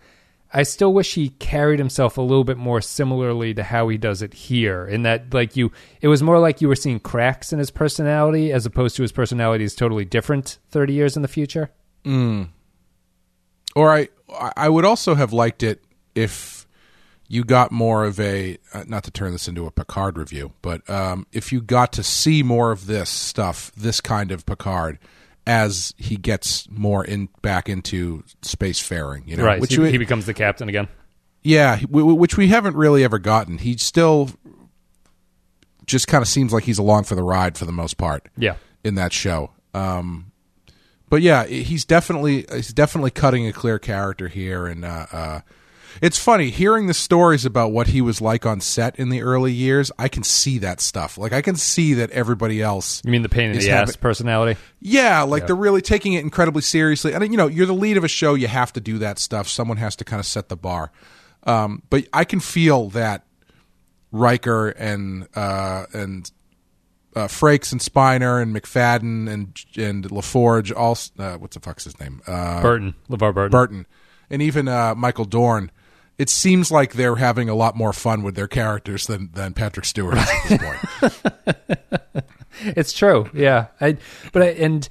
i 0.53 0.63
still 0.63 0.93
wish 0.93 1.15
he 1.15 1.31
carried 1.31 1.79
himself 1.79 2.17
a 2.17 2.23
little 2.23 2.45
bit 2.45 2.57
more 2.57 2.81
similarly 2.81 3.53
to 3.55 3.63
how 3.63 3.89
he 3.89 3.99
does 3.99 4.23
it 4.23 4.33
here 4.35 4.87
in 4.87 5.03
that 5.03 5.33
like 5.35 5.57
you 5.57 5.71
it 6.01 6.09
was 6.09 6.23
more 6.23 6.39
like 6.39 6.61
you 6.61 6.69
were 6.69 6.77
seeing 6.77 7.01
cracks 7.01 7.53
in 7.53 7.59
his 7.59 7.71
personality 7.71 8.53
as 8.53 8.65
opposed 8.67 8.95
to 8.97 9.03
his 9.03 9.13
personality 9.13 9.65
is 9.65 9.75
totally 9.75 10.05
different 10.05 10.59
30 10.71 10.93
years 10.93 11.17
in 11.17 11.23
the 11.23 11.29
future. 11.29 11.71
Or 13.75 13.91
I 13.91 14.09
I 14.57 14.69
would 14.69 14.85
also 14.85 15.15
have 15.15 15.33
liked 15.33 15.63
it 15.63 15.83
if 16.15 16.67
you 17.27 17.45
got 17.45 17.73
more 17.73 18.05
of 18.05 18.21
a 18.21 18.59
uh, 18.73 18.85
not 18.87 19.05
to 19.05 19.11
turn 19.11 19.33
this 19.33 19.49
into 19.49 19.67
a 19.67 19.71
Picard 19.71 20.19
review, 20.19 20.53
but 20.63 20.89
um, 20.89 21.27
if 21.33 21.53
you 21.53 21.61
got 21.61 21.93
to 21.95 22.03
see 22.03 22.43
more 22.43 22.71
of 22.71 22.87
this 22.87 23.11
stuff, 23.11 23.73
this 23.77 24.01
kind 24.01 24.31
of 24.31 24.45
Picard, 24.47 24.99
as 25.47 25.93
he 25.99 26.17
gets 26.17 26.69
more 26.71 27.05
in 27.05 27.29
back 27.43 27.69
into 27.69 28.23
spacefaring, 28.43 29.27
you 29.29 29.37
know, 29.37 29.45
right. 29.45 29.61
which 29.61 29.75
he, 29.75 29.81
we- 29.81 29.91
he 29.93 29.99
becomes 29.99 30.27
the 30.27 30.35
captain 30.35 30.69
again. 30.69 30.89
yeah, 31.43 31.77
w- 31.81 32.01
w- 32.01 32.15
which 32.15 32.37
we 32.37 32.49
haven't 32.49 32.77
really 32.77 33.05
ever 33.05 33.19
gotten. 33.19 33.59
He 33.59 33.77
still 33.77 34.31
just 35.87 36.09
kind 36.09 36.23
of 36.23 36.29
seems 36.29 36.53
like 36.53 36.65
he's 36.65 36.79
along 36.79 37.05
for 37.05 37.15
the 37.15 37.23
ride 37.23 37.59
for 37.59 37.67
the 37.67 37.73
most 37.73 37.99
part. 37.99 38.29
Yeah. 38.39 38.57
in 38.83 38.95
that 38.95 39.13
show. 39.13 39.51
Um, 39.75 40.33
but 41.11 41.21
yeah, 41.23 41.45
he's 41.47 41.85
definitely 41.85 42.47
he's 42.53 42.73
definitely 42.73 43.11
cutting 43.11 43.47
a 43.47 43.53
clear 43.53 43.79
character 43.79 44.29
here, 44.29 44.67
and 44.67 44.85
uh, 44.85 45.07
uh, 45.13 45.41
it's 46.03 46.19
funny 46.19 46.51
hearing 46.51 46.87
the 46.87 46.95
stories 46.95 47.45
about 47.45 47.73
what 47.73 47.89
he 47.89 48.01
was 48.01 48.21
like 48.21 48.47
on 48.47 48.61
set 48.61 48.97
in 48.99 49.09
the 49.09 49.23
early 49.23 49.53
years. 49.53 49.91
I 49.99 50.09
can 50.09 50.23
see 50.23 50.59
that 50.59 50.81
stuff. 50.81 51.19
Like 51.19 51.33
I 51.33 51.43
can 51.43 51.57
see 51.57 51.95
that 51.95 52.11
everybody 52.11 52.63
else. 52.63 53.03
You 53.05 53.11
mean 53.11 53.23
the 53.23 53.29
pain 53.29 53.51
in 53.51 53.59
the 53.59 53.71
ass 53.71 53.89
having- 53.89 53.95
personality? 54.01 54.59
yeah, 54.81 55.23
like 55.23 55.47
they're 55.47 55.57
really 55.57 55.83
taking 55.83 56.15
it 56.15 56.25
incredibly 56.25 56.63
seriously. 56.63 57.13
And 57.15 57.25
you 57.31 57.37
know, 57.37 57.47
you're 57.47 57.67
the 57.67 57.73
lead 57.75 57.97
of 57.97 58.05
a 58.05 58.09
show, 58.09 58.35
you 58.35 58.49
have 58.49 58.73
to 58.75 58.81
do 58.81 58.99
that 58.99 59.19
stuff. 59.19 59.49
Someone 59.49 59.77
has 59.79 59.97
to 59.97 60.05
kind 60.05 60.21
of 60.21 60.27
set 60.27 60.49
the 60.49 60.57
bar. 60.57 60.93
Um, 61.45 61.83
but 61.91 62.07
I 62.13 62.25
can 62.25 62.41
feel 62.41 62.89
that 62.91 63.25
Riker 64.13 64.69
and 64.69 65.27
uh, 65.35 65.87
and 65.93 66.31
uh, 67.17 67.27
Frakes 67.27 67.73
and 67.73 67.81
Spiner 67.81 68.41
and 68.41 68.55
McFadden 68.55 69.29
and 69.29 69.65
and 69.77 70.05
LaForge, 70.09 70.73
all 70.75 70.97
uh, 71.19 71.37
what's 71.39 71.55
the 71.57 71.61
fuck's 71.61 71.85
his 71.85 71.99
name? 72.01 72.23
Uh, 72.27 72.63
Burton, 72.63 72.95
LeVar 73.11 73.35
Burton. 73.35 73.51
Burton, 73.51 73.87
and 74.31 74.43
even 74.43 74.69
uh, 74.69 74.95
Michael 74.95 75.25
Dorn. 75.25 75.71
It 76.17 76.29
seems 76.31 76.71
like 76.71 76.93
they're 76.93 77.17
having 77.17 77.49
a 77.49 77.55
lot 77.55 77.77
more 77.77 77.93
fun 77.93 78.23
with 78.23 78.35
their 78.37 78.47
characters 78.49 79.07
than 79.07 79.31
than 79.33 79.53
Patrick 79.55 79.85
Stewart 79.87 80.17
at 80.17 80.29
this 80.49 80.63
point. 80.63 81.57
It's 82.67 82.93
true, 82.93 83.29
yeah. 83.35 83.67
I, 83.81 83.97
but 84.33 84.43
I, 84.43 84.47
and 84.51 84.89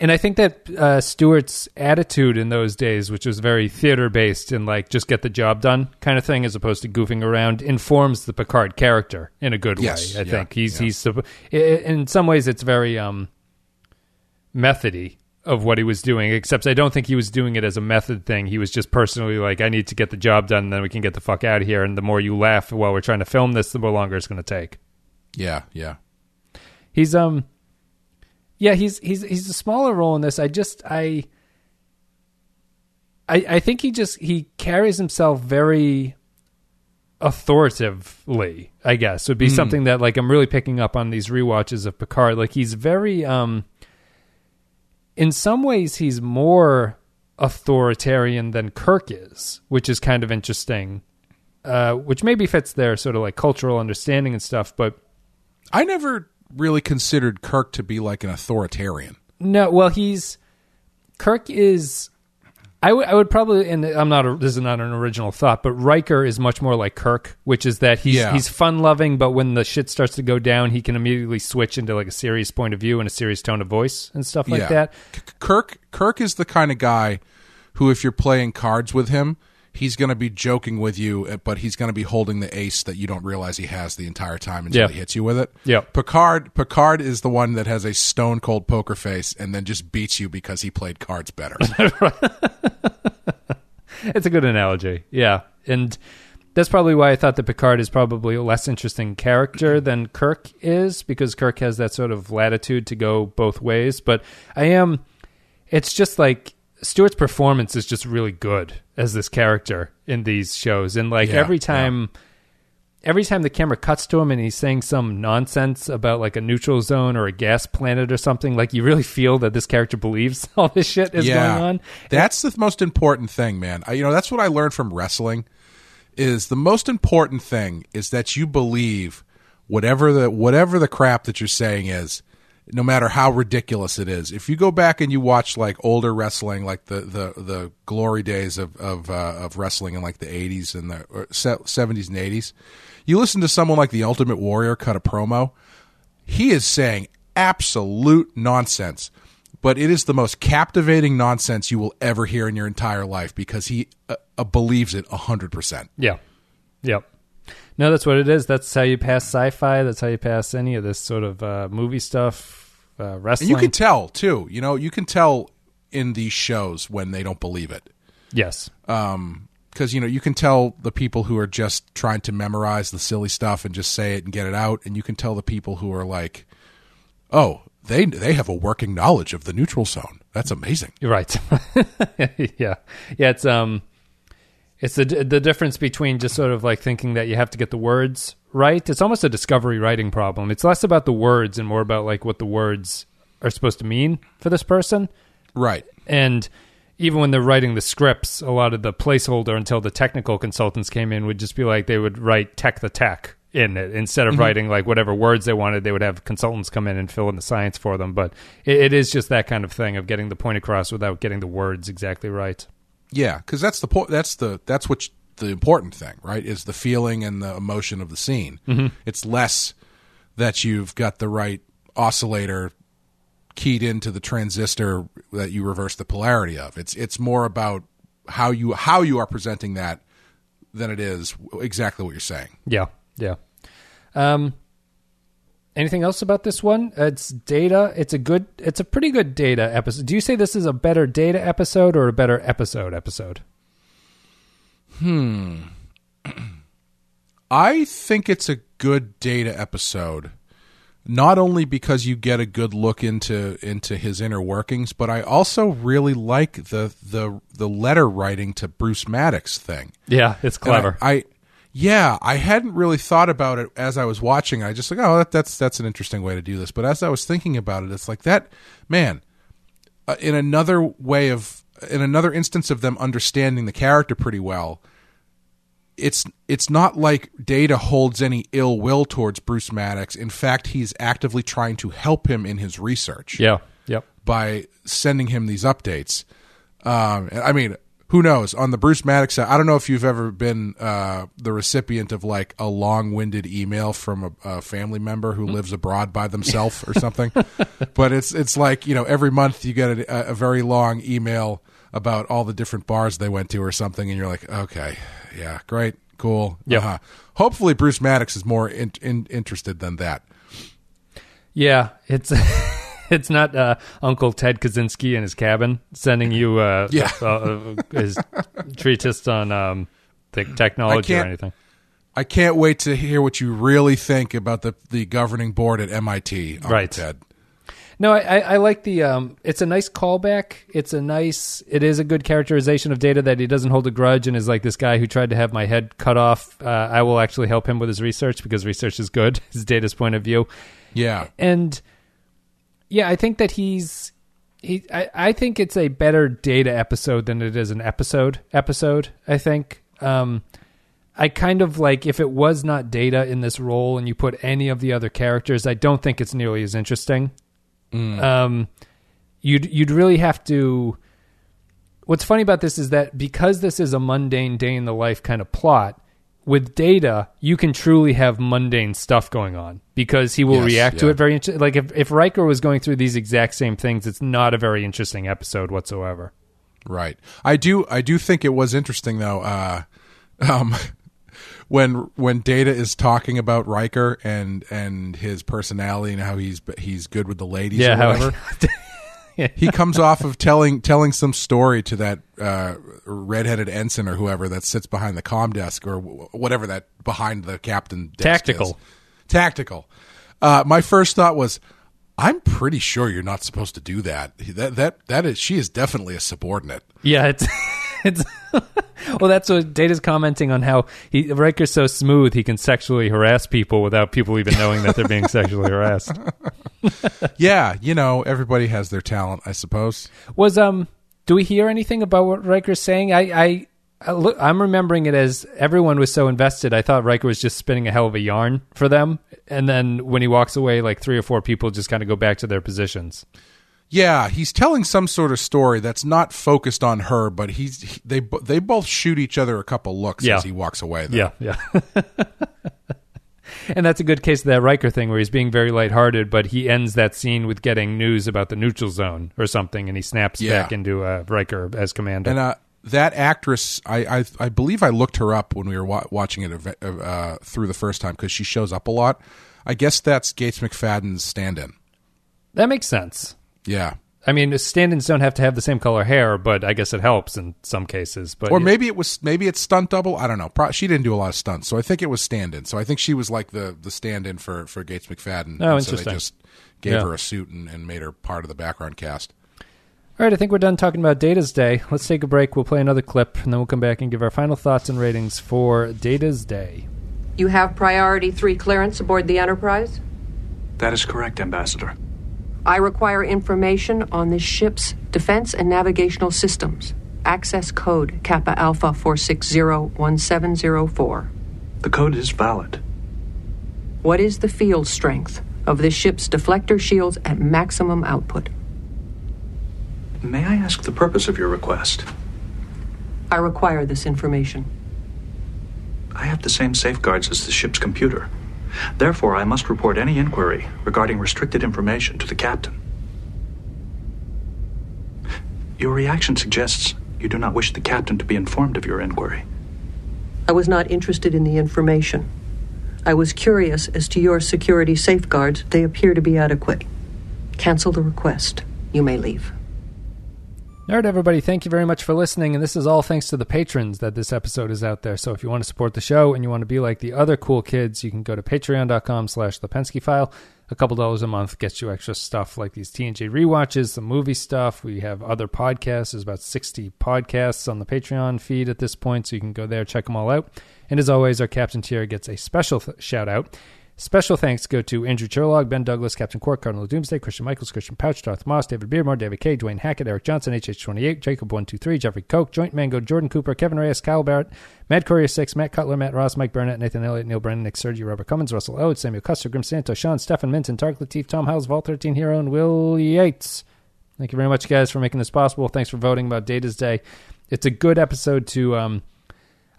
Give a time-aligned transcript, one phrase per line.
[0.00, 4.50] and I think that uh, Stewart's attitude in those days, which was very theater based
[4.50, 7.62] and like just get the job done kind of thing, as opposed to goofing around,
[7.62, 10.20] informs the Picard character in a good Yes, way.
[10.20, 10.84] I yeah, think he's yeah.
[10.86, 11.58] he's supp- i- i-
[11.88, 13.28] in some ways it's very um
[14.52, 16.32] methody of what he was doing.
[16.32, 18.46] Except I don't think he was doing it as a method thing.
[18.46, 20.88] He was just personally like, I need to get the job done, and then we
[20.88, 21.84] can get the fuck out of here.
[21.84, 24.26] And the more you laugh while we're trying to film this, the more longer it's
[24.26, 24.78] going to take.
[25.36, 25.96] yeah, yeah.
[26.92, 27.44] He's um
[28.58, 30.38] yeah, he's he's he's a smaller role in this.
[30.38, 31.24] I just I
[33.28, 36.14] I I think he just he carries himself very
[37.20, 39.28] authoritatively, I guess.
[39.28, 42.36] Would be something that like I'm really picking up on these rewatches of Picard.
[42.36, 43.64] Like he's very um
[45.16, 46.98] in some ways he's more
[47.38, 51.02] authoritarian than Kirk is, which is kind of interesting.
[51.64, 54.98] Uh, which maybe fits their sort of like cultural understanding and stuff, but
[55.72, 59.16] I never really considered Kirk to be like an authoritarian.
[59.40, 60.36] No, well, he's
[61.16, 62.10] Kirk is.
[62.88, 64.26] I would would probably, and I'm not.
[64.26, 67.64] A, this is not an original thought, but Riker is much more like Kirk, which
[67.64, 68.32] is that he's Yeah.
[68.32, 71.78] he's fun loving, but when the shit starts to go down, he can immediately switch
[71.78, 74.48] into like a serious point of view and a serious tone of voice and stuff
[74.48, 74.68] like Yeah.
[74.68, 74.92] that.
[75.12, 77.20] K- Kirk Kirk is the kind of guy
[77.74, 79.36] who, if you're playing cards with him,
[79.76, 82.56] he's going to be joking with you, uh, but he's going to be holding the
[82.58, 84.88] ace that you don't realize he has the entire time until Yeah.
[84.88, 85.52] he hits you with it.
[85.64, 85.80] Yeah.
[85.80, 89.90] Picard Picard is the one that has a stone cold poker face and then just
[89.92, 91.56] beats you because he played cards better.
[94.02, 95.96] It's a good analogy, yeah, and
[96.52, 100.50] that's probably why I thought that Picard is probably a less interesting character than Kirk
[100.60, 104.00] is, because Kirk has that sort of latitude to go both ways.
[104.00, 104.22] But
[104.56, 105.04] I am,
[105.70, 106.53] it's just like
[106.84, 111.36] Stewart's performance is just really good as this character in these shows, and like Yeah,
[111.36, 112.10] every time.
[113.06, 116.40] Every time the camera cuts to him and he's saying some nonsense about like a
[116.40, 119.98] neutral zone or a gas planet or something, like you really feel that this character
[119.98, 121.48] believes all this shit is yeah.
[121.48, 121.80] going on.
[122.08, 123.84] That's the most important thing, man.
[123.86, 125.44] I, you know, that's what I learned from wrestling.
[126.16, 129.22] Is the most important thing is that you believe
[129.66, 132.22] whatever the whatever the crap that you're saying is,
[132.72, 134.32] no matter how ridiculous it is.
[134.32, 138.22] If you go back and you watch like older wrestling, like the the, the glory
[138.22, 142.52] days of of uh, of wrestling in like the 80s and the 70s and 80s,
[143.04, 145.52] you listen to someone like the Ultimate Warrior cut a promo.
[146.24, 149.10] He is saying absolute nonsense
[149.64, 153.34] but it is the most captivating nonsense you will ever hear in your entire life
[153.34, 155.88] because he uh, uh, believes it 100%.
[155.96, 156.18] Yeah.
[156.82, 157.08] Yep.
[157.76, 158.46] No, that's what it is.
[158.46, 159.82] That's how you pass sci-fi.
[159.82, 163.50] That's how you pass any of this sort of uh, movie stuff, uh, wrestling.
[163.50, 164.46] And you can tell, too.
[164.50, 165.50] You know, you can tell
[165.90, 167.90] in these shows when they don't believe it.
[168.32, 168.70] yes.
[168.86, 172.98] Because, you know, you can tell the people who are just trying to memorize the
[173.00, 174.80] silly stuff and just say it and get it out.
[174.84, 176.46] And you can tell the people who are like,
[177.32, 180.20] oh, they, they have a working knowledge of the neutral zone.
[180.32, 180.92] That's amazing.
[181.00, 181.36] You're right.
[182.56, 182.76] yeah.
[183.18, 183.30] Yeah.
[183.30, 183.82] It's um.
[184.80, 187.70] It's the the difference between just sort of like thinking that you have to get
[187.70, 188.88] the words right.
[188.88, 190.50] It's almost a discovery writing problem.
[190.50, 193.06] It's less about the words and more about like what the words
[193.42, 195.08] are supposed to mean for this person.
[195.54, 195.84] Right.
[196.06, 196.48] And
[196.98, 200.88] even when they're writing the scripts, a lot of the placeholder until the technical consultants
[200.88, 204.26] came in would just be like they would write tech the tech in it instead
[204.26, 204.40] of mm-hmm.
[204.40, 205.84] writing like whatever words they wanted.
[205.84, 208.12] They would have consultants come in and fill in the science for them.
[208.12, 208.32] But
[208.64, 211.40] it, it is just that kind of thing of getting the point across without getting
[211.40, 212.66] the words exactly right.
[213.14, 214.10] Yeah, because that's the point.
[214.10, 216.44] That's the that's what the important thing, right?
[216.44, 218.60] Is the feeling and the emotion of the scene.
[219.06, 219.74] It's less
[220.36, 221.60] that you've got the right
[221.96, 222.72] oscillator
[223.54, 226.76] keyed into the transistor that you reverse the polarity of.
[226.76, 227.84] It's it's more about
[228.28, 230.00] how you how you are presenting that
[230.72, 232.48] than it is exactly what you're saying.
[232.66, 233.36] Yeah, yeah.
[234.16, 234.54] Um,
[235.76, 236.92] anything else about this one?
[236.96, 237.92] It's data.
[237.96, 238.46] It's a good.
[238.58, 240.06] It's a pretty good data episode.
[240.06, 243.40] Do you say this is a better data episode or a better episode episode?
[244.98, 245.62] Hmm.
[247.50, 250.30] I think it's a good data episode.
[251.06, 255.20] Not only because you get a good look into into his inner workings, but I
[255.20, 259.92] also really like the the the letter writing to Bruce Maddox thing.
[260.08, 260.96] Yeah, it's clever.
[261.02, 261.24] And I, I
[261.76, 264.62] yeah, I hadn't really thought about it as I was watching.
[264.62, 266.70] I just like, oh, that, that's that's an interesting way to do this.
[266.70, 268.50] But as I was thinking about it, it's like that
[268.88, 269.22] man.
[270.06, 274.82] Uh, in another way of, in another instance of them understanding the character pretty well,
[275.96, 280.14] it's it's not like Data holds any ill will towards Bruce Maddox.
[280.14, 283.58] In fact, he's actively trying to help him in his research yeah.
[283.86, 284.04] Yep.
[284.24, 286.24] by sending him these updates.
[286.84, 287.76] Um, I mean,
[288.08, 288.54] who knows?
[288.54, 292.12] On the Bruce Maddox side, I don't know if you've ever been uh, the recipient
[292.12, 296.84] of like a long-winded email from a, a family member who lives abroad by themselves
[296.86, 297.32] or something.
[297.94, 301.62] but it's it's like you know every month you get a, a very long email
[301.92, 304.98] about all the different bars they went to or something, and you're like, okay,
[305.36, 306.58] yeah, great, cool.
[306.66, 306.82] Yep.
[306.82, 306.98] Uh-huh.
[307.34, 310.22] Hopefully, Bruce Maddox is more in, in, interested than that.
[311.54, 312.30] Yeah, it's
[313.10, 317.10] it's not uh, Uncle Ted Kaczynski in his cabin sending you uh, Yeah.
[317.20, 318.18] uh, his
[318.76, 319.88] treatise on um,
[320.32, 321.52] the technology or anything.
[322.16, 325.90] I can't wait to hear what you really think about the the governing board at
[325.90, 326.54] MIT.
[326.56, 326.90] Uncle Right.
[326.90, 327.18] Ted.
[327.98, 329.04] No, I, I, I like the.
[329.04, 330.54] Um, it's a nice callback.
[330.68, 331.62] It's a nice.
[331.68, 334.48] It is a good characterization of Data that he doesn't hold a grudge and is
[334.48, 336.60] like this guy who tried to have my head cut off.
[336.60, 339.38] Uh, I will actually help him with his research because research is good.
[339.52, 340.48] His Data's point of view.
[340.92, 341.28] Yeah.
[341.38, 341.80] and
[342.94, 344.12] yeah, I think that he's
[344.62, 344.84] he.
[344.92, 349.08] I, I think it's a better data episode than it is an episode episode.
[349.26, 349.82] I think.
[350.00, 350.44] Um,
[351.16, 354.42] I kind of like if it was not data in this role and you put
[354.42, 357.32] any of the other characters, I don't think it's nearly as interesting.
[357.92, 358.68] Um,
[359.40, 360.96] you'd you'd really have to.
[362.04, 365.20] What's funny about this is that because this is a mundane day in the life
[365.20, 366.00] kind of plot,
[366.46, 370.98] with data you can truly have mundane stuff going on because he will Yes, react
[370.98, 374.06] to it very inter- like if if Riker was going through these exact same things,
[374.06, 376.32] it's not a very interesting episode whatsoever.
[376.86, 377.18] Right.
[377.44, 377.86] I do.
[377.90, 379.40] I do think it was interesting though.
[379.40, 379.82] Uh,
[380.48, 380.74] um,
[381.68, 387.06] when when Data is talking about Riker and and his personality and how he's he's
[387.06, 388.36] good with the ladies Yeah, or whatever.
[388.60, 388.68] he
[389.72, 394.62] comes off of telling telling some story to that uh, redheaded ensign or whoever that
[394.64, 398.68] sits behind the comm desk or wh- whatever that behind the captain desk Tactical.
[398.70, 398.74] is.
[399.28, 399.88] tactical.
[400.42, 401.58] Uh, my first thought was,
[402.18, 404.36] I'm pretty sure you're not supposed to do that.
[404.38, 406.82] That that that is she is definitely a subordinate.
[407.02, 407.46] Yeah, it's
[408.04, 409.28] it's well.
[409.28, 413.82] That's what Data's commenting on how he Riker's so smooth he can sexually harass people
[413.82, 416.12] without people even knowing that they're being sexually harassed.
[417.38, 420.10] Yeah, you know, everybody has their talent, I suppose.
[420.36, 420.86] Was um,
[421.24, 423.12] do we hear anything about what Riker's saying?
[423.12, 423.66] I I.
[424.06, 426.74] I look, I'm remembering it as everyone was so invested.
[426.74, 430.04] I thought Riker was just spinning a hell of a yarn for them, and then
[430.04, 432.46] when he walks away, like three or four people just kind of go back to
[432.46, 433.24] their positions.
[433.94, 438.00] Yeah, he's telling some sort of story that's not focused on her, but he's he,
[438.04, 440.38] they they both shoot each other a couple looks Yeah.
[440.38, 441.06] as he walks away.
[441.06, 441.30] though.
[441.38, 441.54] Yeah,
[441.94, 442.02] yeah.
[443.68, 446.46] and that's a good case of that Riker thing where he's being very lighthearted, but
[446.46, 450.02] he ends that scene with getting news about the neutral zone or something, and he
[450.02, 450.62] snaps Yeah.
[450.62, 452.30] back into uh, Riker as commander.
[452.30, 455.84] And uh, that actress, I, I I believe I looked her up when we were
[455.84, 459.20] wa- watching it uh, through the first time because she shows up a lot.
[459.64, 461.74] I guess that's Gates McFadden's stand-in.
[462.54, 463.36] that makes sense.
[463.66, 463.94] Yeah,
[464.26, 467.00] I mean, stand-ins don't have to have the same color hair, but I guess it
[467.00, 468.34] helps in some cases.
[468.34, 468.64] But or yeah.
[468.64, 470.16] maybe it was maybe it's stunt double.
[470.16, 470.48] I don't know.
[470.48, 472.64] Pro- she didn't do a lot of stunts, so I think it was stand-in.
[472.64, 475.58] So I think she was like the the stand-in for for Gates McFadden.
[475.60, 476.04] Oh, And So interesting.
[476.04, 476.34] they just
[476.80, 477.02] gave Yeah.
[477.02, 479.32] her a suit and, and made her part of the background cast.
[480.16, 481.82] All right, I think we're done talking about Data's Day.
[481.90, 482.54] Let's take a break.
[482.54, 484.96] We'll play another clip, and then we'll come back and give our final thoughts and
[484.98, 486.86] ratings for Data's Day.
[487.36, 490.00] You have priority three clearance aboard the Enterprise?
[490.78, 491.94] That is correct, Ambassador.
[492.66, 496.94] I require information on this ship's defense and navigational systems.
[497.24, 501.28] Access code Kappa Alpha 4601704.
[501.80, 502.82] The code is valid.
[504.02, 508.48] What is the field strength of this ship's deflector shields at maximum output?
[510.22, 512.04] May I ask the purpose of your request?
[513.30, 514.64] I require this information.
[516.14, 518.30] I have the same safeguards as the ship's computer.
[518.98, 522.80] Therefore, I must report any inquiry regarding restricted information to the captain.
[525.78, 529.44] Your reaction suggests you do not wish the captain to be informed of your inquiry.
[530.48, 532.28] I was not interested in the information.
[533.06, 535.64] I was curious as to your security safeguards.
[535.70, 536.84] They appear to be adequate.
[537.58, 538.62] Cancel the request.
[538.92, 539.52] You may leave.
[540.86, 542.54] All right, everybody, thank you very much for listening.
[542.54, 545.16] And this is all thanks to the patrons that this episode is out there.
[545.16, 547.14] So if you want to support the show and you want to be like the
[547.14, 550.30] other cool kids, you can go to patreon.com slash the Pensky file.
[550.68, 554.34] A couple dollars a month gets you extra stuff like these TNG rewatches, the movie
[554.34, 554.84] stuff.
[554.84, 556.12] We have other podcasts.
[556.12, 559.66] There's about 60 podcasts on the Patreon feed at this point, so you can go
[559.66, 560.50] there, check them all out.
[560.90, 563.56] And as always, our captain tier gets a special th- shout out.
[563.96, 567.94] Special thanks go to Andrew Cherlog, Ben Douglas, Captain Quark, Cardinal Doomsday, Christian Michaels, Christian
[567.94, 572.50] Pouch, Darth Moss, David Beardmore, David K, Dwayne Hackett, Eric Johnson, HH28, Jacob123, Jeffrey Koch,
[572.50, 574.48] Joint Mango, Jordan Cooper, Kevin Reyes, Kyle Barrett,
[574.90, 578.02] Matt Courier 6, Matt Cutler, Matt Ross, Mike Burnett, Nathan Elliott, Neil Brennan, Nick Sergi,
[578.02, 581.66] Robert Cummins, Russell Ode, Samuel Custer, Grim Santo, Sean, Stefan Minton, Tark Latif, Tom Howes,
[581.66, 583.62] Vault 13 Hero, and Will Yates.
[584.18, 585.68] Thank you very much, guys, for making this possible.
[585.68, 587.00] Thanks for voting about Data's Day.
[587.48, 589.02] It's a good episode to um,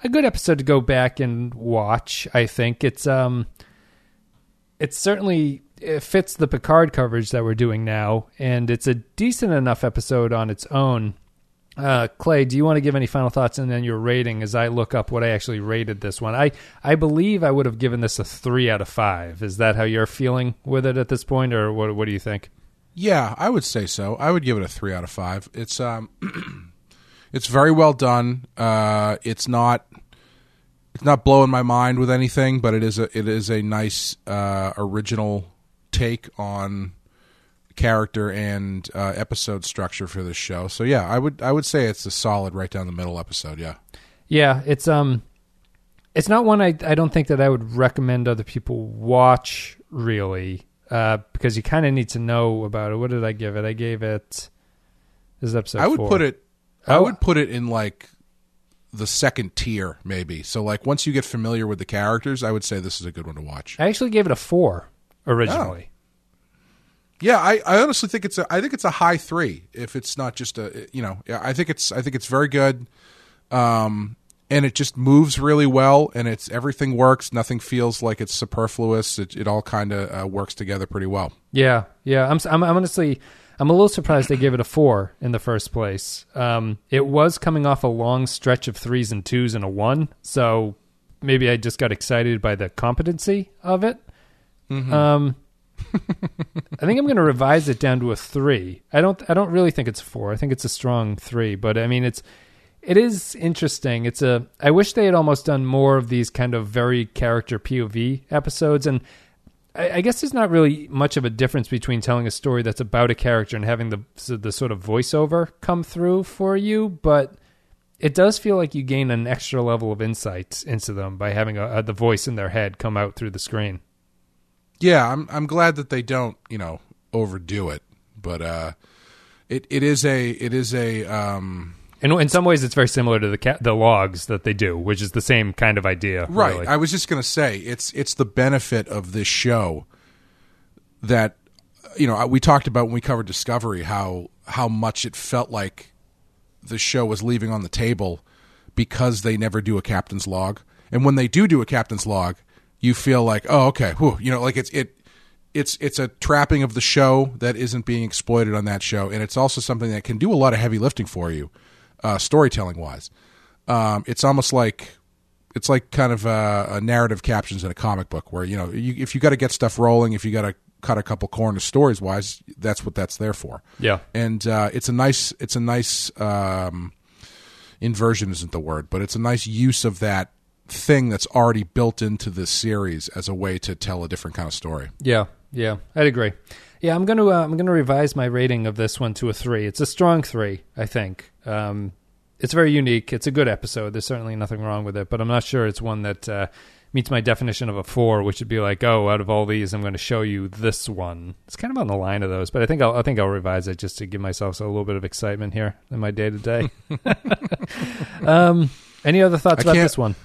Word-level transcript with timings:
a 0.04 0.10
good 0.10 0.24
episode 0.24 0.60
to 0.60 0.64
go 0.64 0.80
back 0.80 1.20
and 1.20 1.54
watch. 1.54 2.28
I 2.34 2.46
think 2.46 2.84
it's 2.84 3.08
um, 3.08 3.48
it 4.80 4.94
certainly 4.94 5.62
it 5.82 6.02
fits 6.02 6.36
the 6.36 6.48
Picard 6.48 6.94
coverage 6.94 7.32
that 7.32 7.44
we're 7.44 7.56
doing 7.56 7.84
now, 7.84 8.28
and 8.40 8.70
it's 8.70 8.88
a 8.88 8.96
decent 8.96 9.54
enough 9.54 9.84
episode 9.84 10.34
on 10.34 10.50
its 10.50 10.66
own. 10.68 11.16
Uh, 11.78 12.08
Clay, 12.18 12.46
do 12.46 12.56
you 12.56 12.64
want 12.64 12.78
to 12.78 12.82
give 12.82 12.96
any 12.96 13.06
final 13.06 13.30
thoughts 13.30 13.58
and 13.58 13.70
then 13.70 13.84
your 13.84 13.98
rating 13.98 14.42
as 14.42 14.56
I 14.56 14.70
look 14.70 14.96
up 14.96 15.12
what 15.12 15.26
I 15.26 15.30
actually 15.30 15.60
rated 15.60 16.00
this 16.00 16.22
one? 16.22 16.34
I 16.34 16.52
I 16.84 16.96
believe 16.96 17.44
I 17.44 17.52
would 17.52 17.66
have 17.66 17.80
given 17.80 18.00
this 18.00 18.18
a 18.18 18.24
three 18.24 18.70
out 18.70 18.82
of 18.82 18.88
five. 18.88 19.44
Is 19.44 19.58
that 19.58 19.76
how 19.76 19.84
you're 19.84 20.06
feeling 20.06 20.56
with 20.64 20.86
it 20.86 20.98
at 20.98 21.10
this 21.10 21.24
point, 21.24 21.54
or 21.54 21.74
what? 21.74 21.94
What 21.96 22.06
do 22.06 22.12
you 22.12 22.20
think? 22.20 22.50
Yeah, 22.94 23.36
I 23.38 23.50
would 23.50 23.66
say 23.66 23.88
so. 23.88 24.16
I 24.16 24.32
would 24.32 24.44
give 24.44 24.56
it 24.56 24.64
a 24.64 24.70
three 24.70 24.94
out 24.94 25.04
of 25.04 25.10
five. 25.10 25.50
It's 25.54 25.82
um, 25.82 26.10
it's 27.34 27.48
very 27.48 27.72
well 27.72 27.92
done. 27.92 28.46
Uh, 28.56 29.18
it's 29.24 29.50
not 29.50 29.86
it's 30.96 31.04
not 31.04 31.24
blowing 31.24 31.50
my 31.52 31.62
mind 31.62 32.00
with 32.00 32.10
anything, 32.10 32.60
but 32.62 32.74
it 32.74 32.84
is 32.84 32.98
a 32.98 33.04
it 33.18 33.28
is 33.28 33.50
a 33.52 33.62
nice 33.62 34.16
uh, 34.26 34.74
original 34.78 35.52
take 35.92 36.28
on 36.40 36.94
character 37.76 38.32
and 38.32 38.90
uh, 38.96 39.12
episode 39.16 39.66
structure 39.66 40.08
for 40.08 40.24
this 40.24 40.38
show. 40.38 40.68
So 40.68 40.84
yeah, 40.84 41.08
I 41.08 41.20
would 41.20 41.42
I 41.42 41.52
would 41.52 41.66
say 41.66 41.86
it's 41.86 42.06
a 42.06 42.12
solid 42.12 42.56
right 42.56 42.70
down 42.70 42.88
the 42.88 42.94
middle 42.94 43.20
episode. 43.20 43.60
Yeah, 43.60 43.76
Yeah, 44.28 44.62
it's 44.66 44.88
um, 44.88 45.22
it's 46.16 46.30
not 46.30 46.46
one 46.46 46.62
I 46.62 46.68
I 46.86 46.96
don't 46.96 47.12
think 47.12 47.28
that 47.28 47.42
I 47.42 47.50
would 47.50 47.76
recommend 47.76 48.28
other 48.28 48.44
people 48.46 48.86
watch 48.88 49.78
really, 49.92 50.64
uh, 50.90 51.18
because 51.34 51.58
you 51.58 51.64
kind 51.64 51.86
of 51.86 51.94
need 51.94 52.10
to 52.10 52.20
know 52.20 52.64
about 52.64 52.92
it. 52.94 52.96
What 52.96 53.10
did 53.12 53.24
I 53.26 53.34
give 53.34 53.58
it? 53.58 53.66
I 53.66 53.74
gave 53.74 54.02
it. 54.02 54.50
This 55.42 55.50
is 55.50 55.56
episode. 55.56 55.80
I 55.82 55.88
would 55.88 55.98
four. 55.98 56.08
put 56.10 56.22
it. 56.22 56.42
I 56.88 56.96
Oh. 56.96 57.04
would 57.04 57.20
put 57.20 57.36
it 57.36 57.50
in 57.50 57.68
like 57.68 58.10
the 58.98 59.08
second 59.08 59.56
tier, 59.56 60.00
maybe. 60.04 60.44
So 60.44 60.64
like 60.64 60.86
once 60.86 61.06
you 61.06 61.14
get 61.14 61.26
familiar 61.26 61.68
with 61.68 61.80
the 61.80 61.86
characters, 61.86 62.44
I 62.44 62.52
would 62.52 62.64
say 62.64 62.80
this 62.80 63.00
is 63.00 63.06
a 63.06 63.12
good 63.12 63.26
one 63.26 63.36
to 63.36 63.42
watch. 63.42 63.78
I 63.80 63.88
actually 63.88 64.10
gave 64.10 64.26
it 64.26 64.32
a 64.32 64.36
four 64.36 64.90
originally. 65.28 65.90
Yeah, 67.22 67.38
I, 67.38 67.62
I 67.66 67.82
honestly 67.82 68.10
think 68.10 68.26
it's 68.26 68.38
a 68.38 68.46
I 68.54 68.60
think 68.60 68.74
it's 68.74 68.84
a 68.84 68.90
high 68.90 69.18
three 69.18 69.68
if 69.74 69.96
it's 69.96 70.18
not 70.18 70.36
just 70.36 70.58
a 70.58 70.88
you 70.92 71.02
know 71.02 71.20
I 71.30 71.54
think 71.54 71.70
it's 71.70 71.92
I 71.92 72.02
think 72.02 72.16
it's 72.16 72.28
very 72.28 72.50
good, 72.50 72.88
um, 73.52 74.18
and 74.50 74.66
it 74.66 74.76
just 74.76 74.98
moves 74.98 75.40
really 75.40 75.66
well 75.66 76.12
and 76.14 76.28
it's 76.28 76.50
everything 76.52 76.98
works 76.98 77.32
nothing 77.32 77.60
feels 77.60 78.04
like 78.04 78.20
it's 78.20 78.34
superfluous 78.34 79.18
it, 79.18 79.36
it 79.36 79.48
all 79.48 79.62
kind 79.62 79.92
of 79.92 80.24
uh, 80.24 80.28
works 80.28 80.54
together 80.54 80.86
pretty 80.86 81.08
well. 81.08 81.32
Yeah, 81.52 81.86
yeah. 82.04 82.30
I'm, 82.30 82.40
I'm, 82.50 82.64
I'm 82.64 82.76
honestly, 82.76 83.22
I'm 83.60 83.70
a 83.70 83.74
little 83.74 83.90
surprised 83.90 84.30
they 84.30 84.38
gave 84.38 84.54
it 84.54 84.60
a 84.60 84.66
four 84.66 85.14
in 85.22 85.32
the 85.32 85.40
first 85.40 85.72
place. 85.72 86.26
Um, 86.36 86.78
it 86.90 87.06
was 87.06 87.38
coming 87.38 87.66
off 87.66 87.84
a 87.84 87.88
long 87.88 88.28
stretch 88.28 88.68
of 88.68 88.76
threes 88.76 89.12
and 89.12 89.24
twos 89.26 89.56
and 89.56 89.64
a 89.64 89.70
one, 89.70 90.10
so 90.22 90.76
maybe 91.22 91.50
I 91.50 91.58
just 91.58 91.80
got 91.80 91.92
excited 91.92 92.42
by 92.42 92.56
the 92.56 92.70
competency 92.70 93.52
of 93.64 93.84
it. 93.84 93.98
Um, 94.94 95.36
I 95.94 96.86
think 96.86 97.00
I'm 97.00 97.06
going 97.06 97.16
to 97.16 97.22
revise 97.22 97.70
it 97.70 97.80
down 97.80 98.00
to 98.02 98.12
a 98.12 98.16
three. 98.16 98.82
I 98.92 99.02
don't, 99.02 99.22
I 99.30 99.34
don't 99.34 99.52
really 99.52 99.72
think 99.72 99.88
it's 99.88 100.02
a 100.02 100.06
four. 100.06 100.32
I 100.32 100.36
think 100.36 100.52
it's 100.52 100.66
a 100.66 100.70
strong 100.70 101.16
three, 101.16 101.56
but 101.56 101.78
I 101.78 101.88
mean, 101.88 102.04
it's, 102.04 102.22
it 102.82 102.98
is 102.98 103.36
interesting. 103.36 104.06
It's 104.06 104.22
a. 104.22 104.46
I 104.60 104.70
wish 104.70 104.94
they 104.94 105.06
had 105.06 105.16
almost 105.16 105.48
done 105.48 105.66
more 105.66 105.98
of 105.98 106.10
these 106.10 106.30
kind 106.30 106.54
of 106.54 106.68
very 106.68 107.08
character 107.08 107.58
POV 107.58 108.22
episodes, 108.30 108.86
and 108.86 109.02
I, 109.76 109.92
I 109.96 110.02
guess 110.02 110.22
there's 110.22 110.34
not 110.34 110.50
really 110.50 110.88
much 110.90 111.18
of 111.18 111.26
a 111.26 111.30
difference 111.30 111.68
between 111.68 112.02
telling 112.02 112.26
a 112.28 112.32
story 112.32 112.64
that's 112.64 112.82
about 112.82 113.12
a 113.12 113.16
character 113.16 113.56
and 113.56 113.66
having 113.66 113.90
the 113.90 114.02
the 114.28 114.52
sort 114.52 114.72
of 114.72 114.84
voiceover 114.84 115.50
come 115.62 115.84
through 115.84 116.24
for 116.24 116.56
you, 116.56 116.90
but 116.90 117.36
it 118.00 118.14
does 118.14 118.38
feel 118.38 118.56
like 118.56 118.76
you 118.76 118.84
gain 118.84 119.12
an 119.12 119.28
extra 119.28 119.62
level 119.62 119.92
of 119.92 120.02
insight 120.02 120.64
into 120.66 120.94
them 120.94 121.18
by 121.18 121.32
having 121.32 121.58
a, 121.58 121.78
a, 121.78 121.84
the 121.84 121.94
voice 121.94 122.28
in 122.28 122.36
their 122.36 122.50
head 122.50 122.78
come 122.78 122.98
out 122.98 123.16
through 123.16 123.32
the 123.32 123.40
screen. 123.40 123.82
Yeah, 124.80 125.12
I'm 125.12 125.28
I'm 125.32 125.48
glad 125.48 125.76
that 125.76 125.90
they 125.90 126.02
don't 126.02 126.38
you 126.50 126.58
know 126.58 126.80
overdo 127.14 127.70
it, 127.70 127.84
but 128.20 128.42
uh, 128.42 128.72
it 129.50 129.68
it 129.70 129.84
is 129.84 130.06
a 130.06 130.32
it 130.32 130.54
is 130.54 130.74
a 130.74 131.06
um 131.06 131.76
And 132.02 132.12
in 132.14 132.30
some 132.30 132.46
ways, 132.46 132.64
it's 132.64 132.76
very 132.76 132.88
similar 132.88 133.20
to 133.20 133.30
the 133.30 133.38
ca- 133.38 133.58
the 133.62 133.74
logs 133.74 134.28
that 134.28 134.44
they 134.44 134.54
do, 134.54 134.78
which 134.78 135.02
is 135.02 135.12
the 135.12 135.22
same 135.22 135.54
kind 135.54 135.78
of 135.78 135.86
idea. 135.86 136.26
Right. 136.28 136.54
really. 136.54 136.68
I 136.68 136.76
was 136.78 136.92
just 136.92 137.08
going 137.08 137.22
to 137.22 137.28
say 137.28 137.58
it's 137.60 137.92
it's 137.94 138.14
the 138.14 138.26
benefit 138.26 138.88
of 138.88 139.12
this 139.12 139.28
show 139.28 139.86
that 141.02 141.38
you 141.98 142.08
know 142.08 142.26
we 142.28 142.40
talked 142.40 142.68
about 142.68 142.86
when 142.86 142.94
we 142.94 143.02
covered 143.02 143.26
Discovery 143.26 143.84
how 143.84 144.30
how 144.48 144.68
much 144.68 145.06
it 145.06 145.16
felt 145.16 145.50
like 145.50 145.94
the 146.62 146.78
show 146.78 147.06
was 147.06 147.24
leaving 147.24 147.52
on 147.52 147.62
the 147.62 147.70
table 147.70 148.20
because 148.76 149.22
they 149.22 149.38
never 149.38 149.62
do 149.62 149.78
a 149.78 149.82
captain's 149.82 150.28
log, 150.28 150.60
and 150.92 151.06
when 151.06 151.16
they 151.16 151.28
do 151.28 151.48
do 151.48 151.62
a 151.62 151.66
captain's 151.66 152.06
log, 152.06 152.36
you 152.80 152.94
feel 152.94 153.24
like 153.24 153.46
oh 153.50 153.68
okay, 153.68 153.94
whew, 153.98 154.18
you 154.20 154.32
know 154.32 154.42
like 154.42 154.58
it's 154.58 154.70
it. 154.72 154.92
It's 155.54 155.78
it's 155.80 156.00
a 156.00 156.10
trapping 156.10 156.64
of 156.64 156.74
the 156.74 156.82
show 156.82 157.32
that 157.38 157.56
isn't 157.56 157.86
being 157.86 158.04
exploited 158.04 158.54
on 158.54 158.66
that 158.66 158.84
show, 158.84 159.10
and 159.10 159.24
it's 159.24 159.38
also 159.38 159.62
something 159.62 159.90
that 159.92 160.04
can 160.04 160.18
do 160.18 160.34
a 160.34 160.36
lot 160.36 160.52
of 160.52 160.60
heavy 160.60 160.78
lifting 160.78 161.06
for 161.06 161.32
you, 161.32 161.50
uh, 162.06 162.18
storytelling 162.18 162.78
wise. 162.78 163.10
Um, 163.68 164.04
it's 164.08 164.24
almost 164.24 164.54
like 164.54 164.96
it's 165.56 165.70
like 165.70 165.90
kind 165.92 166.12
of 166.14 166.26
a, 166.26 166.68
a 166.78 166.82
narrative 166.82 167.22
captions 167.24 167.64
in 167.64 167.72
a 167.72 167.74
comic 167.74 168.10
book 168.10 168.32
where 168.34 168.44
you 168.44 168.56
know 168.58 168.70
you, 168.72 168.94
if 168.98 169.16
you 169.16 169.22
got 169.22 169.32
to 169.32 169.38
get 169.38 169.52
stuff 169.52 169.80
rolling 169.80 170.14
if 170.14 170.24
you 170.26 170.32
got 170.32 170.44
to 170.44 170.54
cut 170.82 170.98
a 171.00 171.04
couple 171.04 171.28
corners 171.30 171.64
stories 171.64 172.00
wise 172.02 172.44
that's 172.60 172.86
what 172.86 172.94
that's 172.94 173.18
there 173.18 173.34
for 173.34 173.64
Yeah. 173.80 174.00
and 174.14 174.46
uh, 174.46 174.70
it's 174.74 174.88
a 174.90 174.92
nice 174.94 175.34
it's 175.40 175.56
a 175.56 175.60
nice 175.60 176.12
um, 176.22 176.92
inversion 177.82 178.30
isn't 178.32 178.52
the 178.52 178.60
word 178.60 178.90
but 178.90 179.02
it's 179.02 179.16
a 179.16 179.20
nice 179.20 179.48
use 179.48 179.84
of 179.86 180.00
that 180.00 180.32
thing 180.68 181.10
that's 181.10 181.26
already 181.28 181.64
built 181.64 182.02
into 182.02 182.30
this 182.30 182.50
series 182.52 183.08
as 183.10 183.28
a 183.28 183.34
way 183.34 183.58
to 183.60 183.74
tell 183.76 184.04
a 184.04 184.08
different 184.10 184.36
kind 184.36 184.48
of 184.48 184.54
story 184.54 184.90
Yeah, 185.02 185.26
yeah, 185.52 185.78
I'd 185.96 186.08
agree. 186.08 186.34
Yeah, 186.86 186.94
I'm 186.94 187.06
gonna 187.06 187.26
uh, 187.26 187.44
I'm 187.44 187.58
gonna 187.58 187.72
revise 187.72 188.16
my 188.16 188.26
rating 188.26 188.68
of 188.68 188.76
this 188.76 189.00
one 189.00 189.16
to 189.16 189.28
a 189.30 189.34
three. 189.34 189.66
It's 189.66 189.82
a 189.82 189.88
strong 189.88 190.22
three, 190.22 190.62
I 190.78 190.86
think. 190.86 191.32
Um, 191.44 191.94
it's 192.40 192.54
very 192.54 192.72
unique. 192.72 193.12
It's 193.12 193.26
a 193.26 193.32
good 193.32 193.48
episode. 193.48 193.94
There's 193.94 194.06
certainly 194.06 194.36
nothing 194.36 194.62
wrong 194.62 194.86
with 194.86 194.96
it, 194.96 195.10
but 195.10 195.20
I'm 195.20 195.28
not 195.28 195.44
sure 195.44 195.66
it's 195.66 195.82
one 195.82 196.04
that 196.04 196.30
uh, 196.30 196.46
meets 196.94 197.10
my 197.10 197.22
definition 197.22 197.70
of 197.70 197.78
a 197.78 197.84
four, 197.84 198.22
which 198.22 198.40
would 198.40 198.50
be 198.50 198.60
like, 198.60 198.84
oh, 198.84 199.10
out 199.10 199.20
of 199.20 199.32
all 199.32 199.48
these, 199.48 199.74
I'm 199.74 199.82
going 199.82 199.94
to 199.94 199.98
show 199.98 200.22
you 200.22 200.48
this 200.48 200.88
one. 200.88 201.34
It's 201.48 201.56
kind 201.56 201.72
of 201.72 201.80
on 201.80 201.88
the 201.88 201.96
line 201.96 202.22
of 202.22 202.30
those, 202.30 202.52
but 202.52 202.62
I 202.62 202.68
think 202.68 202.84
I'll 202.84 202.96
I 202.96 203.02
think 203.02 203.18
I'll 203.18 203.30
revise 203.30 203.68
it 203.68 203.80
just 203.80 203.98
to 203.98 204.06
give 204.06 204.22
myself 204.22 204.60
a 204.60 204.66
little 204.66 204.86
bit 204.86 204.96
of 204.96 205.04
excitement 205.04 205.56
here 205.56 205.78
in 205.90 206.00
my 206.00 206.12
day 206.12 206.30
to 206.30 206.38
day. 206.38 206.70
Um, 208.22 208.70
any 209.04 209.24
other 209.24 209.40
thoughts 209.40 209.64
about 209.64 209.74
this 209.74 209.98
one? 209.98 210.16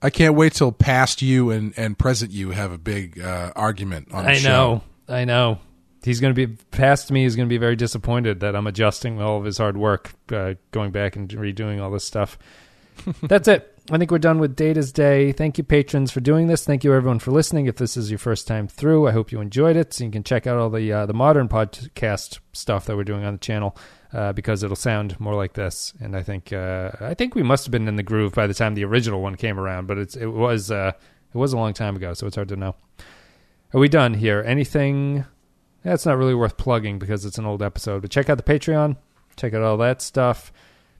I 0.00 0.10
can't 0.10 0.36
wait 0.36 0.52
till 0.52 0.70
past 0.70 1.22
you 1.22 1.50
and, 1.50 1.74
and 1.76 1.98
present 1.98 2.30
you 2.30 2.52
have 2.52 2.70
a 2.70 2.78
big 2.78 3.20
uh, 3.20 3.52
argument 3.56 4.12
on 4.12 4.24
the 4.24 4.30
I 4.30 4.34
show. 4.34 4.48
know, 4.48 4.82
I 5.08 5.24
know. 5.24 5.58
He's 6.04 6.20
going 6.20 6.34
to 6.34 6.46
be 6.46 6.54
past 6.70 7.10
me. 7.10 7.22
He's 7.22 7.36
going 7.36 7.48
to 7.48 7.52
be 7.52 7.58
very 7.58 7.76
disappointed 7.76 8.40
that 8.40 8.54
I'm 8.54 8.66
adjusting 8.66 9.20
all 9.20 9.38
of 9.38 9.44
his 9.44 9.58
hard 9.58 9.76
work, 9.76 10.12
uh, 10.30 10.54
going 10.70 10.90
back 10.90 11.16
and 11.16 11.28
redoing 11.28 11.82
all 11.82 11.90
this 11.90 12.04
stuff. 12.04 12.38
That's 13.22 13.48
it. 13.48 13.70
I 13.90 13.98
think 13.98 14.10
we're 14.10 14.18
done 14.18 14.38
with 14.38 14.56
Data's 14.56 14.92
Day. 14.92 15.32
Thank 15.32 15.58
you, 15.58 15.64
patrons, 15.64 16.10
for 16.10 16.20
doing 16.20 16.46
this. 16.46 16.64
Thank 16.64 16.84
you, 16.84 16.94
everyone, 16.94 17.18
for 17.18 17.32
listening. 17.32 17.66
If 17.66 17.76
this 17.76 17.98
is 17.98 18.10
your 18.10 18.18
first 18.18 18.46
time 18.46 18.66
through, 18.66 19.06
I 19.06 19.12
hope 19.12 19.30
you 19.30 19.40
enjoyed 19.40 19.76
it. 19.76 19.92
So 19.92 20.04
you 20.04 20.10
can 20.10 20.24
check 20.24 20.46
out 20.46 20.56
all 20.56 20.70
the 20.70 20.90
uh, 20.90 21.06
the 21.06 21.12
modern 21.12 21.48
podcast 21.48 22.38
stuff 22.54 22.86
that 22.86 22.96
we're 22.96 23.04
doing 23.04 23.24
on 23.24 23.34
the 23.34 23.38
channel 23.38 23.76
uh, 24.14 24.32
because 24.32 24.62
it'll 24.62 24.74
sound 24.74 25.20
more 25.20 25.34
like 25.34 25.52
this. 25.52 25.92
And 26.00 26.16
I 26.16 26.22
think 26.22 26.50
uh, 26.50 26.92
I 27.00 27.12
think 27.12 27.34
we 27.34 27.42
must 27.42 27.66
have 27.66 27.72
been 27.72 27.86
in 27.86 27.96
the 27.96 28.02
groove 28.02 28.32
by 28.32 28.46
the 28.46 28.54
time 28.54 28.74
the 28.74 28.84
original 28.84 29.20
one 29.20 29.34
came 29.34 29.60
around, 29.60 29.86
but 29.86 29.98
it's 29.98 30.16
it 30.16 30.28
was 30.28 30.70
uh, 30.70 30.92
it 31.34 31.36
was 31.36 31.52
a 31.52 31.58
long 31.58 31.74
time 31.74 31.96
ago, 31.96 32.14
so 32.14 32.26
it's 32.26 32.36
hard 32.36 32.48
to 32.48 32.56
know. 32.56 32.76
Are 33.74 33.80
we 33.80 33.88
done 33.88 34.14
here? 34.14 34.42
Anything? 34.46 35.26
That's 35.84 36.06
not 36.06 36.16
really 36.16 36.34
worth 36.34 36.56
plugging 36.56 36.98
because 36.98 37.24
it's 37.24 37.38
an 37.38 37.44
old 37.46 37.62
episode. 37.62 38.02
But 38.02 38.10
check 38.10 38.28
out 38.28 38.36
the 38.36 38.42
Patreon. 38.42 38.96
Check 39.36 39.54
out 39.54 39.62
all 39.62 39.76
that 39.78 40.00
stuff. 40.02 40.52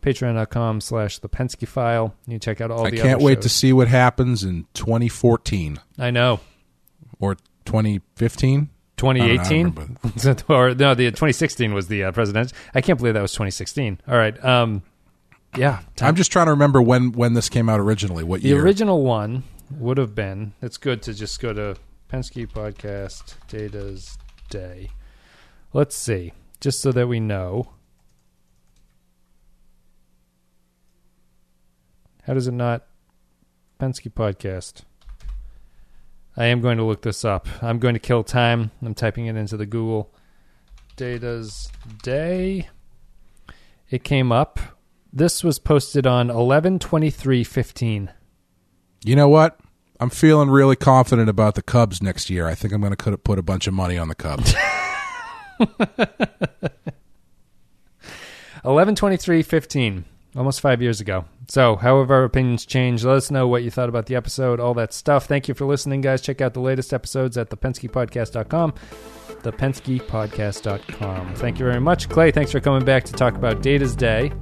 Patreon.com 0.02 0.80
slash 0.82 1.18
the 1.18 1.28
Pensky 1.30 1.66
file. 1.66 2.14
You 2.26 2.38
check 2.38 2.60
out 2.60 2.70
all 2.70 2.86
I 2.86 2.90
the 2.90 2.98
can't 2.98 3.16
other 3.16 3.24
wait 3.24 3.40
to 3.42 3.48
see 3.48 3.72
what 3.72 3.88
happens 3.88 4.44
in 4.44 4.66
2014 4.74 5.80
I 5.98 6.10
know. 6.10 6.40
or 7.18 7.36
2015. 7.64 8.68
2018? 8.96 9.96
or 10.48 10.74
no, 10.74 10.94
the 10.94 11.06
2016 11.10 11.72
was 11.74 11.88
the 11.88 12.04
uh, 12.04 12.12
presidential. 12.12 12.56
I 12.74 12.80
can't 12.80 12.98
believe 12.98 13.14
that 13.14 13.22
was 13.22 13.32
2016. 13.32 14.00
All 14.06 14.16
right. 14.16 14.42
Um, 14.44 14.82
yeah. 15.56 15.80
I'm 16.02 16.16
just 16.16 16.30
trying 16.30 16.46
to 16.46 16.52
remember 16.52 16.82
when 16.82 17.12
when 17.12 17.32
this 17.32 17.48
came 17.48 17.68
out 17.68 17.80
originally. 17.80 18.22
What 18.24 18.42
The 18.42 18.48
year? 18.48 18.62
original 18.62 19.02
one 19.02 19.42
would 19.70 19.96
have 19.98 20.14
been. 20.14 20.52
It's 20.60 20.76
good 20.76 21.00
to 21.02 21.14
just 21.14 21.40
go 21.40 21.52
to 21.54 21.76
Pensky 22.12 22.46
Podcast 22.46 23.34
Data's 23.48 24.16
Let's 25.72 25.96
see, 25.96 26.32
just 26.60 26.80
so 26.80 26.92
that 26.92 27.08
we 27.08 27.20
know. 27.20 27.70
How 32.22 32.34
does 32.34 32.46
it 32.46 32.54
not? 32.54 32.86
Pensky 33.78 34.10
Podcast. 34.10 34.82
I 36.36 36.46
am 36.46 36.60
going 36.60 36.78
to 36.78 36.84
look 36.84 37.02
this 37.02 37.24
up. 37.24 37.46
I'm 37.62 37.78
going 37.78 37.94
to 37.94 38.00
kill 38.00 38.24
time. 38.24 38.70
I'm 38.82 38.94
typing 38.94 39.26
it 39.26 39.36
into 39.36 39.56
the 39.56 39.66
Google. 39.66 40.12
Data's 40.96 41.70
Day. 42.02 42.68
It 43.90 44.04
came 44.04 44.32
up. 44.32 44.58
This 45.12 45.44
was 45.44 45.58
posted 45.58 46.06
on 46.06 46.30
11 46.30 46.78
23 46.78 47.44
15. 47.44 48.12
You 49.04 49.16
know 49.16 49.28
what? 49.28 49.60
I'm 50.00 50.10
feeling 50.10 50.50
really 50.50 50.76
confident 50.76 51.28
about 51.28 51.54
the 51.54 51.62
Cubs 51.62 52.02
next 52.02 52.28
year. 52.28 52.48
I 52.48 52.54
think 52.54 52.74
I'm 52.74 52.80
going 52.80 52.94
to 52.94 53.16
put 53.16 53.38
a 53.38 53.42
bunch 53.42 53.66
of 53.66 53.74
money 53.74 53.96
on 53.96 54.08
the 54.08 54.14
Cubs. 54.14 54.54
11 58.64 58.94
23 58.94 59.42
15 59.42 60.04
almost 60.36 60.60
five 60.60 60.82
years 60.82 61.00
ago. 61.00 61.26
So 61.48 61.76
however 61.76 62.14
our 62.14 62.24
opinions 62.24 62.66
change 62.66 63.04
let 63.04 63.16
us 63.16 63.30
know 63.30 63.46
what 63.46 63.62
you 63.62 63.70
thought 63.70 63.88
about 63.88 64.06
the 64.06 64.16
episode 64.16 64.58
all 64.58 64.74
that 64.74 64.92
stuff. 64.92 65.26
Thank 65.26 65.46
you 65.48 65.54
for 65.54 65.64
listening 65.66 66.00
guys. 66.00 66.20
Check 66.22 66.40
out 66.40 66.54
the 66.54 66.60
latest 66.60 66.92
episodes 66.92 67.36
at 67.36 67.50
thepenskypodcast.com 67.50 68.74
thepenskypodcast.com 69.42 71.34
thank 71.34 71.58
you 71.58 71.66
very 71.66 71.80
much. 71.80 72.08
Clay 72.08 72.30
thanks 72.30 72.50
for 72.50 72.60
coming 72.60 72.84
back 72.84 73.04
to 73.04 73.12
talk 73.12 73.34
about 73.34 73.62
data's 73.62 73.94
day. 73.94 74.32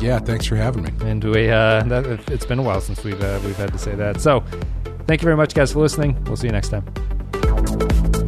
Yeah 0.00 0.18
thanks 0.18 0.44
for 0.46 0.56
having 0.56 0.82
me. 0.84 0.90
And 1.00 1.24
we 1.24 1.50
uh 1.50 1.82
that, 1.84 2.06
it's 2.30 2.46
been 2.46 2.58
a 2.58 2.62
while 2.62 2.80
since 2.82 3.02
we've 3.02 3.20
uh, 3.20 3.40
we've 3.44 3.56
had 3.56 3.72
to 3.72 3.78
say 3.78 3.94
that. 3.94 4.20
So 4.20 4.44
thank 5.06 5.20
you 5.22 5.26
very 5.26 5.36
much 5.36 5.54
guys 5.54 5.72
for 5.72 5.80
listening. 5.80 6.22
We'll 6.24 6.36
see 6.36 6.46
you 6.46 6.52
next 6.52 6.68
time 6.68 8.25